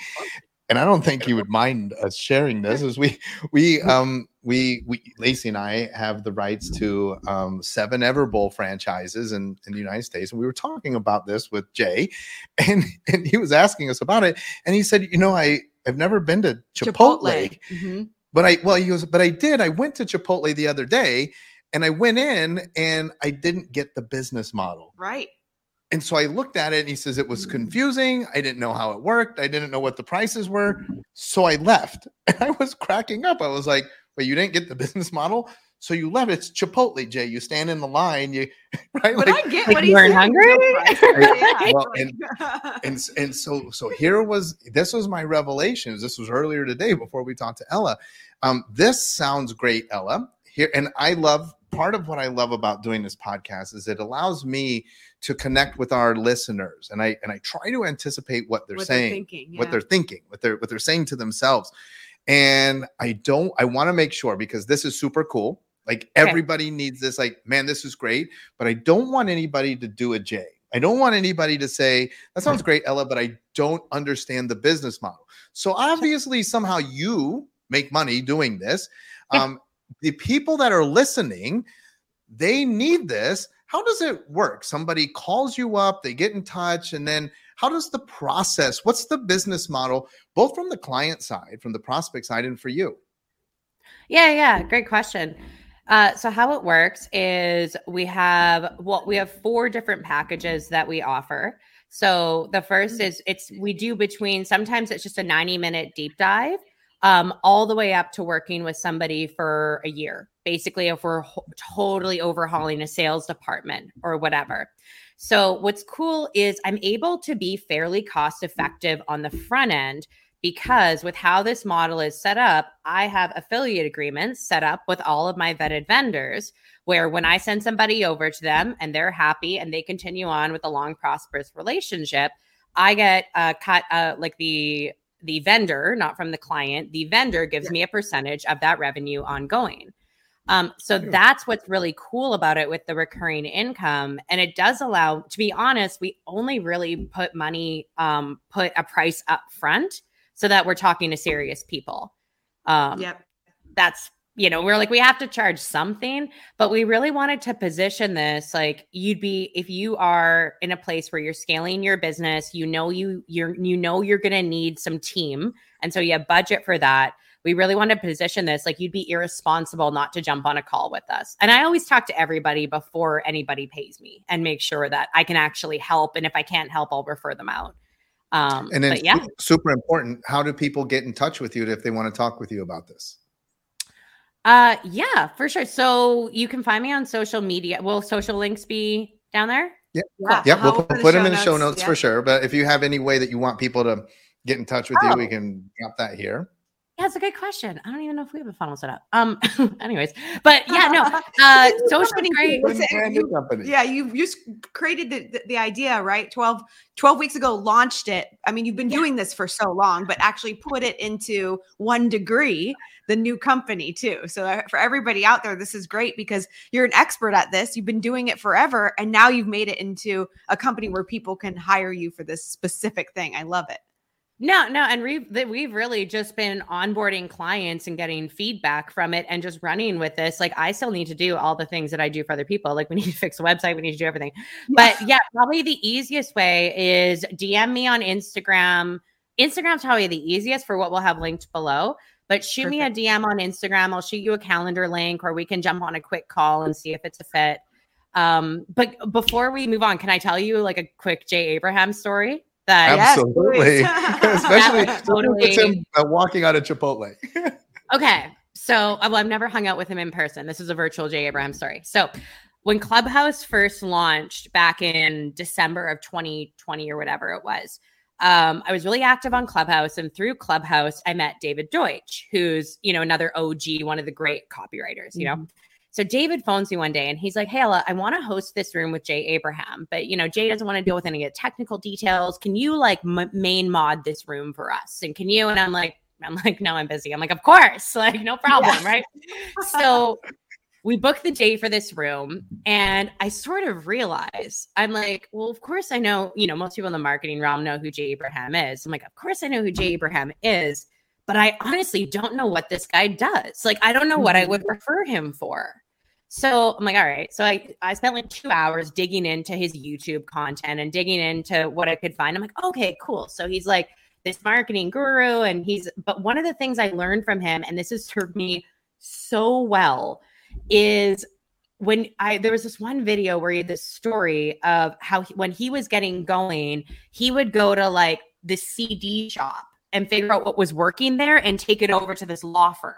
And 0.69 0.77
I 0.77 0.85
don't 0.85 1.03
think 1.03 1.23
he 1.23 1.33
would 1.33 1.49
mind 1.49 1.93
us 1.93 2.15
sharing 2.15 2.61
this. 2.61 2.83
As 2.83 2.97
we 2.97 3.17
we 3.51 3.81
um 3.83 4.27
we 4.43 4.83
we 4.85 5.01
Lacey 5.17 5.49
and 5.49 5.57
I 5.57 5.89
have 5.95 6.23
the 6.23 6.31
rights 6.31 6.69
to 6.77 7.17
um, 7.27 7.61
seven 7.61 8.01
Everbowl 8.01 8.53
franchises 8.53 9.31
in, 9.31 9.57
in 9.67 9.73
the 9.73 9.79
United 9.79 10.03
States, 10.03 10.31
and 10.31 10.39
we 10.39 10.45
were 10.45 10.53
talking 10.53 10.95
about 10.95 11.25
this 11.25 11.51
with 11.51 11.71
Jay, 11.73 12.09
and 12.67 12.83
and 13.07 13.27
he 13.27 13.37
was 13.37 13.51
asking 13.51 13.89
us 13.89 14.01
about 14.01 14.23
it, 14.23 14.39
and 14.65 14.75
he 14.75 14.83
said, 14.83 15.07
you 15.11 15.17
know, 15.17 15.35
I 15.35 15.59
I've 15.87 15.97
never 15.97 16.19
been 16.19 16.41
to 16.43 16.59
Chipotle, 16.75 17.21
Chipotle. 17.21 17.59
Mm-hmm. 17.69 18.03
but 18.31 18.45
I 18.45 18.57
well 18.63 18.75
he 18.75 18.85
goes, 18.85 19.05
but 19.05 19.21
I 19.21 19.29
did. 19.29 19.59
I 19.59 19.69
went 19.69 19.95
to 19.95 20.05
Chipotle 20.05 20.55
the 20.55 20.67
other 20.67 20.85
day, 20.85 21.33
and 21.73 21.85
I 21.85 21.89
went 21.89 22.17
in 22.17 22.61
and 22.75 23.11
I 23.23 23.31
didn't 23.31 23.71
get 23.71 23.95
the 23.95 24.01
business 24.01 24.53
model. 24.53 24.93
Right. 24.97 25.29
And 25.91 26.03
so 26.03 26.17
I 26.17 26.25
looked 26.27 26.55
at 26.55 26.71
it 26.71 26.81
and 26.81 26.89
he 26.89 26.95
says 26.95 27.17
it 27.17 27.27
was 27.27 27.45
confusing. 27.45 28.27
I 28.33 28.41
didn't 28.41 28.59
know 28.59 28.73
how 28.73 28.91
it 28.91 29.01
worked. 29.01 29.39
I 29.39 29.47
didn't 29.47 29.71
know 29.71 29.79
what 29.79 29.97
the 29.97 30.03
prices 30.03 30.47
were. 30.47 30.85
So 31.13 31.45
I 31.45 31.55
left. 31.55 32.07
And 32.27 32.43
I 32.43 32.51
was 32.51 32.75
cracking 32.75 33.25
up. 33.25 33.41
I 33.41 33.47
was 33.47 33.65
like, 33.65 33.85
"But 34.15 34.27
you 34.27 34.35
didn't 34.35 34.53
get 34.53 34.69
the 34.69 34.75
business 34.83 35.11
model? 35.11 35.49
So 35.79 35.95
you 35.95 36.11
left. 36.11 36.29
It's 36.29 36.51
Chipotle, 36.51 37.09
Jay. 37.09 37.25
You 37.25 37.39
stand 37.39 37.71
in 37.71 37.79
the 37.79 37.87
line. 37.87 38.33
You 38.33 38.47
right. 39.03 39.15
But 39.15 39.27
like, 39.27 39.47
I 39.47 39.49
get 39.49 39.67
like 39.67 39.75
what 39.75 39.87
you 39.87 39.95
weren't 39.95 40.13
hungry. 40.13 40.55
well, 41.73 41.87
and, 41.95 42.13
and 42.83 42.99
and 43.17 43.35
so 43.35 43.71
so 43.71 43.89
here 43.89 44.21
was 44.21 44.59
this 44.73 44.93
was 44.93 45.07
my 45.07 45.23
revelations. 45.23 46.03
This 46.03 46.19
was 46.19 46.29
earlier 46.29 46.65
today 46.67 46.93
before 46.93 47.23
we 47.23 47.33
talked 47.33 47.57
to 47.59 47.65
Ella. 47.71 47.97
Um, 48.43 48.63
this 48.71 49.07
sounds 49.07 49.53
great, 49.53 49.87
Ella. 49.89 50.29
Here 50.53 50.69
and 50.75 50.89
I 50.97 51.13
love 51.13 51.51
part 51.79 51.95
of 51.95 52.09
what 52.09 52.19
I 52.19 52.27
love 52.27 52.51
about 52.51 52.83
doing 52.83 53.03
this 53.03 53.15
podcast 53.15 53.73
is 53.73 53.87
it 53.87 54.01
allows 54.01 54.43
me 54.43 54.85
to 55.21 55.33
connect 55.33 55.77
with 55.77 55.93
our 55.93 56.13
listeners 56.13 56.89
and 56.91 57.01
I 57.01 57.15
and 57.23 57.31
I 57.31 57.37
try 57.37 57.71
to 57.71 57.85
anticipate 57.85 58.49
what 58.49 58.67
they're 58.67 58.75
what 58.75 58.85
saying, 58.85 59.11
they're 59.11 59.15
thinking, 59.15 59.53
yeah. 59.53 59.59
what 59.59 59.71
they're 59.71 59.79
thinking, 59.79 60.19
what 60.27 60.41
they're 60.41 60.57
what 60.57 60.69
they're 60.69 60.77
saying 60.77 61.05
to 61.05 61.15
themselves. 61.15 61.71
And 62.27 62.85
I 62.99 63.13
don't 63.13 63.53
I 63.57 63.63
want 63.63 63.87
to 63.87 63.93
make 63.93 64.11
sure 64.11 64.35
because 64.35 64.65
this 64.65 64.83
is 64.83 64.99
super 64.99 65.23
cool. 65.23 65.61
Like 65.87 66.09
everybody 66.17 66.69
needs 66.69 66.99
this 66.99 67.17
like 67.17 67.37
man 67.45 67.65
this 67.65 67.85
is 67.85 67.95
great, 67.95 68.27
but 68.57 68.67
I 68.67 68.73
don't 68.73 69.09
want 69.09 69.29
anybody 69.29 69.77
to 69.77 69.87
do 69.87 70.15
a 70.15 70.19
Jay. 70.19 70.47
I 70.73 70.79
don't 70.79 70.99
want 70.99 71.15
anybody 71.15 71.57
to 71.59 71.69
say 71.69 72.11
that 72.35 72.41
sounds 72.41 72.61
great 72.61 72.83
Ella, 72.85 73.05
but 73.05 73.17
I 73.17 73.37
don't 73.55 73.83
understand 73.93 74.49
the 74.49 74.55
business 74.55 75.01
model. 75.01 75.25
So 75.53 75.71
obviously 75.75 76.43
somehow 76.43 76.79
you 76.79 77.47
make 77.69 77.89
money 77.93 78.19
doing 78.19 78.59
this. 78.59 78.89
Um, 79.31 79.59
the 80.01 80.11
people 80.11 80.57
that 80.57 80.71
are 80.71 80.85
listening, 80.85 81.65
they 82.33 82.65
need 82.65 83.07
this. 83.07 83.47
How 83.67 83.83
does 83.83 84.01
it 84.01 84.29
work? 84.29 84.63
Somebody 84.63 85.07
calls 85.07 85.57
you 85.57 85.75
up, 85.75 86.01
they 86.01 86.13
get 86.13 86.33
in 86.33 86.43
touch, 86.43 86.93
and 86.93 87.07
then 87.07 87.31
how 87.55 87.69
does 87.69 87.89
the 87.89 87.99
process, 87.99 88.85
what's 88.85 89.05
the 89.05 89.17
business 89.17 89.69
model, 89.69 90.07
both 90.33 90.55
from 90.55 90.69
the 90.69 90.77
client 90.77 91.21
side, 91.21 91.59
from 91.61 91.73
the 91.73 91.79
prospect 91.79 92.25
side, 92.25 92.45
and 92.45 92.59
for 92.59 92.69
you? 92.69 92.97
Yeah, 94.07 94.31
yeah, 94.31 94.63
great 94.63 94.87
question. 94.87 95.35
Uh, 95.87 96.15
so 96.15 96.29
how 96.29 96.53
it 96.53 96.63
works 96.63 97.09
is 97.11 97.75
we 97.87 98.05
have 98.05 98.75
well, 98.79 99.03
we 99.07 99.15
have 99.15 99.31
four 99.41 99.69
different 99.69 100.03
packages 100.03 100.69
that 100.69 100.87
we 100.87 101.01
offer. 101.01 101.59
So 101.89 102.49
the 102.53 102.61
first 102.61 102.99
mm. 102.99 103.07
is 103.07 103.21
it's 103.25 103.51
we 103.59 103.73
do 103.73 103.95
between 103.95 104.45
sometimes 104.45 104.91
it's 104.91 105.03
just 105.03 105.17
a 105.17 105.23
90 105.23 105.57
minute 105.57 105.91
deep 105.95 106.15
dive 106.17 106.59
um, 107.01 107.33
all 107.43 107.65
the 107.65 107.75
way 107.75 107.93
up 107.93 108.11
to 108.13 108.23
working 108.23 108.63
with 108.63 108.75
somebody 108.75 109.27
for 109.27 109.81
a 109.85 109.89
year. 109.89 110.29
Basically, 110.43 110.87
if 110.87 111.03
we're 111.03 111.21
ho- 111.21 111.45
totally 111.75 112.19
overhauling 112.19 112.81
a 112.81 112.87
sales 112.87 113.25
department 113.25 113.91
or 114.03 114.17
whatever. 114.17 114.69
So, 115.17 115.53
what's 115.53 115.83
cool 115.83 116.29
is 116.33 116.59
I'm 116.65 116.79
able 116.81 117.17
to 117.19 117.35
be 117.35 117.57
fairly 117.57 118.01
cost 118.01 118.43
effective 118.43 119.01
on 119.07 119.21
the 119.21 119.29
front 119.29 119.71
end 119.71 120.07
because 120.41 121.03
with 121.03 121.15
how 121.15 121.43
this 121.43 121.65
model 121.65 121.99
is 121.99 122.19
set 122.19 122.37
up, 122.37 122.67
I 122.85 123.07
have 123.07 123.33
affiliate 123.35 123.85
agreements 123.85 124.47
set 124.47 124.63
up 124.63 124.81
with 124.87 125.01
all 125.01 125.27
of 125.27 125.35
my 125.35 125.53
vetted 125.53 125.87
vendors 125.87 126.53
where 126.85 127.09
when 127.09 127.25
I 127.25 127.37
send 127.37 127.61
somebody 127.61 128.05
over 128.05 128.29
to 128.29 128.41
them 128.41 128.75
and 128.79 128.95
they're 128.95 129.11
happy 129.11 129.59
and 129.59 129.73
they 129.73 129.81
continue 129.81 130.27
on 130.27 130.51
with 130.53 130.61
a 130.63 130.69
long, 130.69 130.95
prosperous 130.95 131.51
relationship, 131.55 132.31
I 132.75 132.93
get 132.93 133.25
uh, 133.35 133.53
cut 133.61 133.83
uh, 133.91 134.15
like 134.17 134.37
the 134.37 134.93
the 135.21 135.39
vendor, 135.41 135.95
not 135.97 136.15
from 136.15 136.31
the 136.31 136.37
client, 136.37 136.91
the 136.91 137.05
vendor 137.05 137.45
gives 137.45 137.65
yeah. 137.65 137.71
me 137.71 137.83
a 137.83 137.87
percentage 137.87 138.45
of 138.45 138.59
that 138.61 138.79
revenue 138.79 139.23
ongoing. 139.23 139.91
Um, 140.47 140.73
so 140.79 140.97
that's 140.97 141.45
what's 141.45 141.69
really 141.69 141.93
cool 141.95 142.33
about 142.33 142.57
it 142.57 142.67
with 142.67 142.83
the 142.87 142.95
recurring 142.95 143.45
income. 143.45 144.19
And 144.31 144.41
it 144.41 144.55
does 144.55 144.81
allow, 144.81 145.21
to 145.21 145.37
be 145.37 145.53
honest, 145.53 146.01
we 146.01 146.17
only 146.25 146.59
really 146.59 146.95
put 146.95 147.35
money, 147.35 147.87
um, 147.99 148.39
put 148.49 148.71
a 148.75 148.83
price 148.83 149.23
up 149.27 149.41
front 149.51 150.01
so 150.33 150.47
that 150.47 150.65
we're 150.65 150.73
talking 150.73 151.11
to 151.11 151.17
serious 151.17 151.63
people. 151.63 152.15
Um, 152.65 152.99
yep. 152.99 153.23
That's 153.75 154.09
you 154.39 154.49
know, 154.49 154.61
we're 154.61 154.77
like, 154.77 154.89
we 154.89 154.99
have 154.99 155.17
to 155.17 155.27
charge 155.27 155.59
something, 155.59 156.29
but 156.57 156.71
we 156.71 156.85
really 156.85 157.11
wanted 157.11 157.41
to 157.41 157.53
position 157.53 158.13
this 158.13 158.53
like 158.53 158.87
you'd 158.93 159.19
be 159.19 159.51
if 159.53 159.69
you 159.69 159.97
are 159.97 160.53
in 160.61 160.71
a 160.71 160.77
place 160.77 161.11
where 161.11 161.19
you're 161.19 161.33
scaling 161.33 161.83
your 161.83 161.97
business, 161.97 162.53
you 162.53 162.65
know 162.65 162.89
you 162.89 163.21
you're 163.27 163.53
you 163.55 163.75
know 163.75 164.01
you're 164.01 164.17
gonna 164.17 164.41
need 164.41 164.79
some 164.79 164.97
team. 164.97 165.53
And 165.81 165.93
so 165.93 165.99
you 165.99 166.13
have 166.13 166.25
budget 166.25 166.63
for 166.63 166.77
that. 166.77 167.15
We 167.43 167.53
really 167.53 167.75
want 167.75 167.91
to 167.91 167.97
position 167.97 168.45
this 168.45 168.65
like 168.65 168.79
you'd 168.79 168.93
be 168.93 169.09
irresponsible 169.09 169.91
not 169.91 170.13
to 170.13 170.21
jump 170.21 170.45
on 170.45 170.55
a 170.55 170.63
call 170.63 170.89
with 170.89 171.03
us. 171.09 171.35
And 171.41 171.51
I 171.51 171.65
always 171.65 171.85
talk 171.85 172.05
to 172.05 172.17
everybody 172.17 172.65
before 172.65 173.21
anybody 173.27 173.67
pays 173.67 173.99
me 173.99 174.23
and 174.29 174.41
make 174.41 174.61
sure 174.61 174.89
that 174.89 175.09
I 175.15 175.25
can 175.25 175.35
actually 175.35 175.79
help. 175.79 176.15
And 176.15 176.25
if 176.25 176.31
I 176.33 176.43
can't 176.43 176.71
help, 176.71 176.89
I'll 176.93 177.03
refer 177.03 177.35
them 177.35 177.49
out. 177.49 177.75
Um, 178.31 178.69
and 178.73 178.81
then, 178.81 178.99
yeah, 179.03 179.19
super 179.37 179.71
important. 179.71 180.21
How 180.25 180.43
do 180.43 180.53
people 180.53 180.85
get 180.85 181.03
in 181.03 181.11
touch 181.11 181.41
with 181.41 181.57
you 181.57 181.65
if 181.69 181.83
they 181.83 181.91
want 181.91 182.13
to 182.13 182.17
talk 182.17 182.39
with 182.39 182.53
you 182.53 182.61
about 182.61 182.87
this? 182.87 183.17
Uh, 184.45 184.77
yeah, 184.83 185.27
for 185.35 185.49
sure. 185.49 185.65
So 185.65 186.29
you 186.31 186.47
can 186.47 186.63
find 186.63 186.81
me 186.81 186.91
on 186.91 187.05
social 187.05 187.41
media. 187.41 187.81
Will 187.81 188.01
social 188.01 188.37
links 188.37 188.65
be 188.65 189.15
down 189.33 189.47
there? 189.47 189.71
Yeah, 189.93 190.01
yeah. 190.19 190.43
Yep. 190.45 190.63
We'll 190.63 190.73
put, 190.83 191.01
put 191.01 191.13
them 191.13 191.25
in 191.25 191.31
the 191.31 191.37
show 191.37 191.57
notes 191.57 191.81
yeah. 191.81 191.85
for 191.85 191.95
sure. 191.95 192.21
But 192.21 192.43
if 192.43 192.53
you 192.53 192.65
have 192.65 192.83
any 192.83 192.99
way 192.99 193.17
that 193.17 193.29
you 193.29 193.37
want 193.37 193.59
people 193.59 193.83
to 193.83 194.05
get 194.45 194.57
in 194.57 194.65
touch 194.65 194.89
with 194.89 194.99
oh. 195.03 195.09
you, 195.09 195.17
we 195.17 195.27
can 195.27 195.69
drop 195.79 195.97
that 195.97 196.15
here. 196.15 196.49
Yeah, 196.99 197.05
it's 197.05 197.15
a 197.15 197.19
good 197.19 197.37
question. 197.37 197.79
I 197.85 197.91
don't 197.91 198.01
even 198.01 198.17
know 198.17 198.23
if 198.23 198.33
we 198.33 198.39
have 198.39 198.47
a 198.49 198.53
funnel 198.53 198.75
set 198.75 198.89
up. 198.89 199.03
Um, 199.13 199.39
anyways, 199.79 200.11
but 200.43 200.63
yeah, 200.67 200.89
no, 200.89 201.03
uh, 201.41 201.71
social 201.87 202.11
great. 202.35 202.61
You, 203.13 203.63
yeah, 203.63 203.83
you 203.83 204.13
just 204.13 204.37
created 204.73 205.09
the, 205.09 205.19
the, 205.31 205.41
the, 205.47 205.57
idea, 205.57 206.01
right? 206.03 206.29
12, 206.29 206.61
12 206.97 207.17
weeks 207.17 207.37
ago, 207.37 207.55
launched 207.55 208.09
it. 208.09 208.27
I 208.45 208.51
mean, 208.51 208.65
you've 208.65 208.75
been 208.75 208.89
yeah. 208.89 208.97
doing 208.97 209.15
this 209.15 209.33
for 209.33 209.47
so 209.47 209.71
long, 209.71 210.03
but 210.07 210.17
actually 210.19 210.55
put 210.55 210.83
it 210.83 210.99
into 210.99 211.61
one 211.77 212.09
degree, 212.09 212.75
the 213.09 213.15
new 213.15 213.37
company 213.37 213.91
too. 213.91 214.21
So 214.27 214.45
uh, 214.45 214.61
for 214.69 214.77
everybody 214.77 215.25
out 215.25 215.43
there, 215.43 215.55
this 215.55 215.73
is 215.73 215.87
great 215.87 216.15
because 216.15 216.47
you're 216.71 216.85
an 216.85 216.93
expert 216.93 217.33
at 217.33 217.51
this. 217.51 217.75
You've 217.75 217.85
been 217.85 217.99
doing 217.99 218.27
it 218.27 218.39
forever, 218.39 218.93
and 218.99 219.11
now 219.11 219.29
you've 219.29 219.47
made 219.47 219.67
it 219.67 219.79
into 219.79 220.27
a 220.47 220.55
company 220.55 220.89
where 220.89 221.03
people 221.03 221.35
can 221.35 221.57
hire 221.57 221.91
you 221.91 222.11
for 222.11 222.23
this 222.23 222.45
specific 222.45 223.11
thing. 223.13 223.35
I 223.35 223.43
love 223.43 223.65
it. 223.69 223.79
No, 224.41 224.69
no, 224.69 224.83
and 224.83 225.01
we've 225.01 225.25
we've 225.49 225.73
really 225.73 226.05
just 226.05 226.35
been 226.35 226.63
onboarding 226.71 227.27
clients 227.27 227.87
and 227.87 227.97
getting 227.97 228.29
feedback 228.29 228.91
from 228.91 229.15
it, 229.15 229.25
and 229.27 229.41
just 229.41 229.57
running 229.63 229.97
with 229.97 230.15
this. 230.15 230.39
Like, 230.39 230.53
I 230.55 230.71
still 230.71 230.91
need 230.91 231.07
to 231.07 231.15
do 231.15 231.35
all 231.35 231.55
the 231.55 231.65
things 231.65 231.89
that 231.89 231.99
I 231.99 232.09
do 232.09 232.23
for 232.23 232.33
other 232.33 232.45
people. 232.45 232.75
Like, 232.75 232.91
we 232.91 232.97
need 232.97 233.11
to 233.11 233.11
fix 233.11 233.39
a 233.39 233.43
website, 233.43 233.75
we 233.75 233.81
need 233.81 233.93
to 233.93 233.97
do 233.97 234.05
everything. 234.05 234.31
But 234.69 234.95
yeah, 235.07 235.17
probably 235.33 235.63
the 235.63 235.79
easiest 235.85 236.35
way 236.35 237.09
is 237.09 237.25
DM 237.33 237.73
me 237.73 237.87
on 237.87 238.01
Instagram. 238.01 238.99
Instagram's 239.39 239.83
probably 239.83 240.07
the 240.07 240.31
easiest 240.31 240.67
for 240.67 240.77
what 240.77 240.91
we'll 240.91 240.99
have 240.99 241.17
linked 241.17 241.51
below. 241.51 241.95
But 242.29 242.45
shoot 242.45 242.65
Perfect. 242.65 242.95
me 242.97 243.05
a 243.07 243.09
DM 243.09 243.25
on 243.25 243.39
Instagram. 243.39 243.91
I'll 243.91 244.01
shoot 244.01 244.17
you 244.17 244.31
a 244.33 244.37
calendar 244.37 244.87
link, 244.87 245.23
or 245.23 245.33
we 245.33 245.43
can 245.43 245.61
jump 245.61 245.81
on 245.81 245.95
a 245.95 245.99
quick 245.99 246.29
call 246.29 246.63
and 246.63 246.73
see 246.73 246.93
if 246.93 247.01
it's 247.03 247.19
a 247.19 247.25
fit. 247.25 247.59
Um, 248.15 248.65
but 248.73 249.11
before 249.11 249.51
we 249.51 249.67
move 249.67 249.83
on, 249.83 249.97
can 249.97 250.09
I 250.09 250.17
tell 250.17 250.39
you 250.39 250.59
like 250.59 250.77
a 250.77 250.89
quick 250.97 251.27
Jay 251.27 251.49
Abraham 251.49 251.91
story? 251.91 252.45
that 252.69 252.99
absolutely, 252.99 253.81
especially 254.29 254.85
totally. 255.03 255.55
him 255.55 255.83
uh, 255.97 256.03
walking 256.05 256.43
out 256.43 256.55
of 256.55 256.63
Chipotle. 256.63 257.15
okay, 257.93 258.27
so 258.53 258.75
uh, 258.75 258.97
well, 259.01 259.15
I've 259.15 259.27
never 259.27 259.47
hung 259.47 259.67
out 259.67 259.75
with 259.75 259.87
him 259.87 259.97
in 259.97 260.11
person. 260.11 260.45
This 260.45 260.59
is 260.59 260.69
a 260.69 260.75
virtual 260.75 261.09
Jay 261.09 261.25
Abraham 261.25 261.51
story. 261.51 261.81
So 261.83 262.09
when 262.61 262.79
Clubhouse 262.79 263.43
first 263.43 263.81
launched 263.81 264.53
back 264.53 264.81
in 264.81 265.33
December 265.35 265.87
of 265.87 265.99
2020 266.01 266.91
or 266.91 266.97
whatever 266.97 267.33
it 267.33 267.43
was, 267.43 267.79
um, 268.21 268.63
I 268.67 268.71
was 268.71 268.85
really 268.85 269.01
active 269.01 269.33
on 269.33 269.47
Clubhouse, 269.47 269.97
and 269.97 270.13
through 270.13 270.35
Clubhouse, 270.35 271.01
I 271.05 271.13
met 271.13 271.35
David 271.41 271.69
Deutsch, 271.69 272.27
who's 272.31 272.77
you 272.81 272.93
know 272.93 273.01
another 273.01 273.31
OG, 273.35 273.81
one 273.81 273.99
of 273.99 274.05
the 274.05 274.11
great 274.11 274.49
copywriters. 274.49 275.15
You 275.15 275.27
mm-hmm. 275.27 275.41
know, 275.41 275.47
so 275.91 276.03
David 276.03 276.43
phones 276.45 276.69
me 276.69 276.77
one 276.77 276.91
day 276.91 277.09
and 277.09 277.17
he's 277.17 277.35
like, 277.35 277.47
Hey, 277.47 277.61
Ella, 277.61 277.83
I 277.87 277.93
want 277.93 278.15
to 278.15 278.21
host 278.21 278.55
this 278.55 278.75
room 278.75 278.91
with 278.91 279.03
Jay 279.03 279.25
Abraham, 279.25 279.87
but 279.89 280.05
you 280.05 280.15
know, 280.15 280.27
Jay 280.27 280.47
doesn't 280.47 280.65
want 280.65 280.77
to 280.77 280.83
deal 280.83 280.95
with 280.95 281.05
any 281.05 281.23
of 281.23 281.31
the 281.31 281.35
technical 281.35 281.77
details. 281.77 282.37
Can 282.37 282.55
you 282.55 282.77
like 282.77 282.99
m- 283.03 283.29
main 283.33 283.69
mod 283.69 284.03
this 284.03 284.27
room 284.27 284.53
for 284.53 284.71
us? 284.71 284.99
And 285.01 285.15
can 285.15 285.29
you? 285.29 285.49
And 285.49 285.59
I'm 285.59 285.71
like, 285.71 285.95
I'm 286.23 286.35
like, 286.45 286.61
no, 286.61 286.75
I'm 286.75 286.87
busy. 286.87 287.11
I'm 287.13 287.19
like, 287.19 287.31
of 287.31 287.41
course, 287.43 287.95
like 287.95 288.21
no 288.21 288.37
problem, 288.37 288.77
yeah. 288.81 288.85
right? 288.85 289.03
So 289.67 290.19
we 290.83 290.97
booked 290.97 291.23
the 291.23 291.31
day 291.31 291.57
for 291.57 291.69
this 291.69 291.93
room 291.93 292.45
and 292.65 293.11
I 293.19 293.29
sort 293.29 293.65
of 293.65 293.87
realize 293.87 294.67
I'm 294.77 294.91
like, 294.91 295.27
well, 295.31 295.49
of 295.49 295.61
course 295.61 295.91
I 295.91 295.99
know, 295.99 296.31
you 296.35 296.47
know, 296.47 296.55
most 296.55 296.75
people 296.75 296.87
in 296.87 296.93
the 296.93 296.99
marketing 296.99 297.39
realm 297.39 297.63
know 297.63 297.77
who 297.77 297.91
Jay 297.91 298.11
Abraham 298.11 298.55
is. 298.55 298.85
I'm 298.85 298.91
like, 298.91 299.05
of 299.05 299.13
course 299.15 299.43
I 299.43 299.47
know 299.47 299.61
who 299.61 299.71
Jay 299.71 299.93
Abraham 299.93 300.31
is 300.41 300.87
but 301.29 301.37
I 301.37 301.55
honestly 301.61 302.07
don't 302.07 302.33
know 302.33 302.47
what 302.47 302.69
this 302.69 302.87
guy 302.87 303.05
does. 303.05 303.63
Like, 303.63 303.77
I 303.83 303.93
don't 303.93 304.09
know 304.09 304.17
what 304.17 304.35
I 304.35 304.45
would 304.45 304.61
mm-hmm. 304.61 304.71
refer 304.71 305.05
him 305.05 305.31
for. 305.31 305.75
So 306.27 306.75
I'm 306.75 306.83
like, 306.83 306.95
all 306.95 307.05
right. 307.05 307.31
So 307.31 307.43
I, 307.43 307.75
I 307.83 307.93
spent 307.93 308.15
like 308.15 308.29
two 308.29 308.49
hours 308.49 308.89
digging 308.89 309.27
into 309.27 309.55
his 309.55 309.73
YouTube 309.73 310.25
content 310.25 310.79
and 310.79 310.91
digging 310.91 311.19
into 311.19 311.69
what 311.69 311.87
I 311.87 311.93
could 311.93 312.15
find. 312.15 312.35
I'm 312.35 312.41
like, 312.41 312.63
okay, 312.63 312.97
cool. 312.99 313.27
So 313.27 313.47
he's 313.47 313.67
like 313.67 313.89
this 314.25 314.43
marketing 314.43 314.89
guru. 314.89 315.41
And 315.41 315.63
he's, 315.63 315.87
but 316.03 316.23
one 316.23 316.39
of 316.39 316.45
the 316.45 316.55
things 316.55 316.79
I 316.79 316.89
learned 316.89 317.25
from 317.25 317.39
him, 317.39 317.63
and 317.67 317.77
this 317.77 317.91
has 317.91 318.07
served 318.07 318.35
me 318.35 318.65
so 318.97 319.61
well, 319.61 320.21
is 320.69 321.25
when 321.79 322.07
I 322.19 322.37
there 322.37 322.51
was 322.51 322.63
this 322.63 322.79
one 322.79 323.05
video 323.05 323.37
where 323.37 323.51
he 323.51 323.57
had 323.57 323.67
this 323.67 323.83
story 323.83 324.61
of 324.63 324.95
how 324.99 325.21
he, 325.21 325.33
when 325.33 325.51
he 325.51 325.69
was 325.69 325.87
getting 325.87 326.25
going, 326.25 326.83
he 327.11 327.31
would 327.31 327.51
go 327.51 327.73
to 327.73 327.89
like 327.89 328.19
the 328.43 328.55
CD 328.55 329.29
shop 329.29 329.65
and 329.93 330.09
figure 330.09 330.31
out 330.31 330.45
what 330.45 330.57
was 330.57 330.73
working 330.73 331.17
there 331.17 331.37
and 331.37 331.59
take 331.59 331.81
it 331.81 331.89
over 331.89 332.13
to 332.15 332.25
this 332.25 332.43
law 332.43 332.73
firm. 332.73 332.95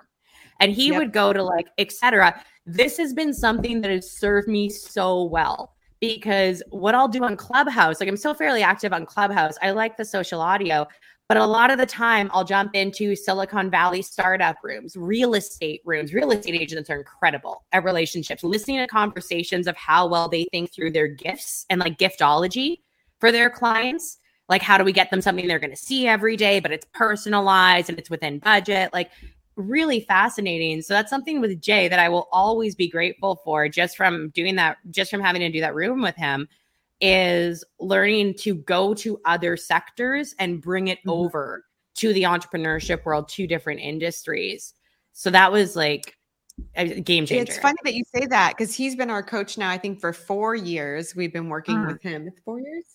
And 0.60 0.72
he 0.72 0.90
yep. 0.90 1.00
would 1.00 1.14
go 1.14 1.34
to 1.34 1.44
like, 1.44 1.68
etc. 1.78 2.44
This 2.66 2.98
has 2.98 3.14
been 3.14 3.34
something 3.34 3.82
that 3.82 3.92
has 3.92 4.12
served 4.12 4.48
me 4.48 4.70
so 4.70 5.24
well 5.24 5.74
because 6.00 6.62
what 6.70 6.96
I'll 6.96 7.08
do 7.08 7.24
on 7.24 7.38
Clubhouse, 7.38 8.00
like 8.00 8.10
I'm 8.10 8.18
still 8.18 8.34
fairly 8.34 8.64
active 8.64 8.94
on 8.94 9.06
Clubhouse. 9.06 9.56
I 9.62 9.72
like 9.72 9.98
the 9.98 10.06
social 10.06 10.42
audio, 10.42 10.88
but 11.32 11.38
a 11.38 11.46
lot 11.46 11.72
of 11.72 11.78
the 11.78 11.86
time 11.86 12.30
I'll 12.34 12.44
jump 12.44 12.76
into 12.76 13.16
Silicon 13.16 13.70
Valley 13.72 14.02
startup 14.02 14.58
rooms, 14.64 14.98
real 14.98 15.34
estate 15.34 15.80
rooms. 15.86 16.14
Real 16.14 16.30
estate 16.32 16.56
agents 16.56 16.90
are 16.90 16.98
incredible 16.98 17.64
at 17.72 17.86
relationships, 17.86 18.44
listening 18.44 18.80
to 18.80 18.88
conversations 18.88 19.66
of 19.66 19.78
how 19.78 20.08
well 20.08 20.28
they 20.28 20.46
think 20.52 20.74
through 20.74 20.92
their 20.92 21.08
gifts 21.08 21.66
and 21.70 21.80
like 21.80 21.98
giftology 21.98 22.80
for 23.22 23.32
their 23.32 23.50
clients. 23.50 24.18
Like 24.50 24.62
how 24.62 24.78
do 24.78 24.84
we 24.84 24.92
get 24.92 25.10
them 25.10 25.22
something 25.22 25.48
they're 25.48 25.58
going 25.58 25.72
to 25.72 25.78
see 25.78 26.06
every 26.06 26.36
day 26.36 26.60
but 26.60 26.74
it's 26.74 26.86
personalized 26.94 27.88
and 27.88 27.98
it's 27.98 28.10
within 28.10 28.40
budget? 28.40 28.92
Like 28.92 29.12
really 29.56 30.02
fascinating. 30.02 30.82
So 30.82 30.94
that's 30.96 31.10
something 31.10 31.40
with 31.40 31.62
jay 31.62 31.88
that 31.88 32.00
i 32.00 32.10
will 32.10 32.28
always 32.34 32.76
be 32.76 32.90
grateful 32.90 33.40
for 33.46 33.70
just 33.70 33.96
from 33.96 34.32
doing 34.32 34.58
that 34.58 34.80
just 34.90 35.10
from 35.10 35.22
having 35.22 35.40
to 35.40 35.50
do 35.50 35.62
that 35.62 35.76
room 35.76 36.02
with 36.02 36.18
him 36.18 36.50
is 37.02 37.64
learning 37.80 38.36
to 38.36 38.56
go 38.56 38.94
to 38.94 39.20
other 39.26 39.58
sectors 39.58 40.36
and 40.40 40.62
bring 40.62 40.88
it 40.88 41.00
mm-hmm. 41.00 41.12
over 41.12 41.66
to 41.96 42.14
the 42.14 42.24
entrepreneurship 42.24 43.04
world 43.06 43.28
to 43.28 43.48
different 43.48 43.80
industries 43.80 44.74
so 45.14 45.30
that 45.30 45.52
was 45.52 45.76
like 45.76 46.18
a 46.76 47.02
game 47.02 47.26
changer. 47.26 47.52
It's 47.52 47.60
funny 47.60 47.78
that 47.84 47.96
you 47.96 48.04
say 48.14 48.26
that 48.28 48.56
because 48.56 48.76
he's 48.76 48.96
been 48.96 49.10
our 49.10 49.24
coach 49.24 49.58
now, 49.58 49.70
I 49.70 49.78
think, 49.78 50.00
for 50.00 50.14
four 50.14 50.56
years. 50.56 51.16
We've 51.16 51.34
been 51.34 51.50
working 51.50 51.78
uh, 51.78 51.88
with 51.88 52.02
him. 52.02 52.28
It's 52.28 52.40
four 52.42 52.60
years 52.60 52.86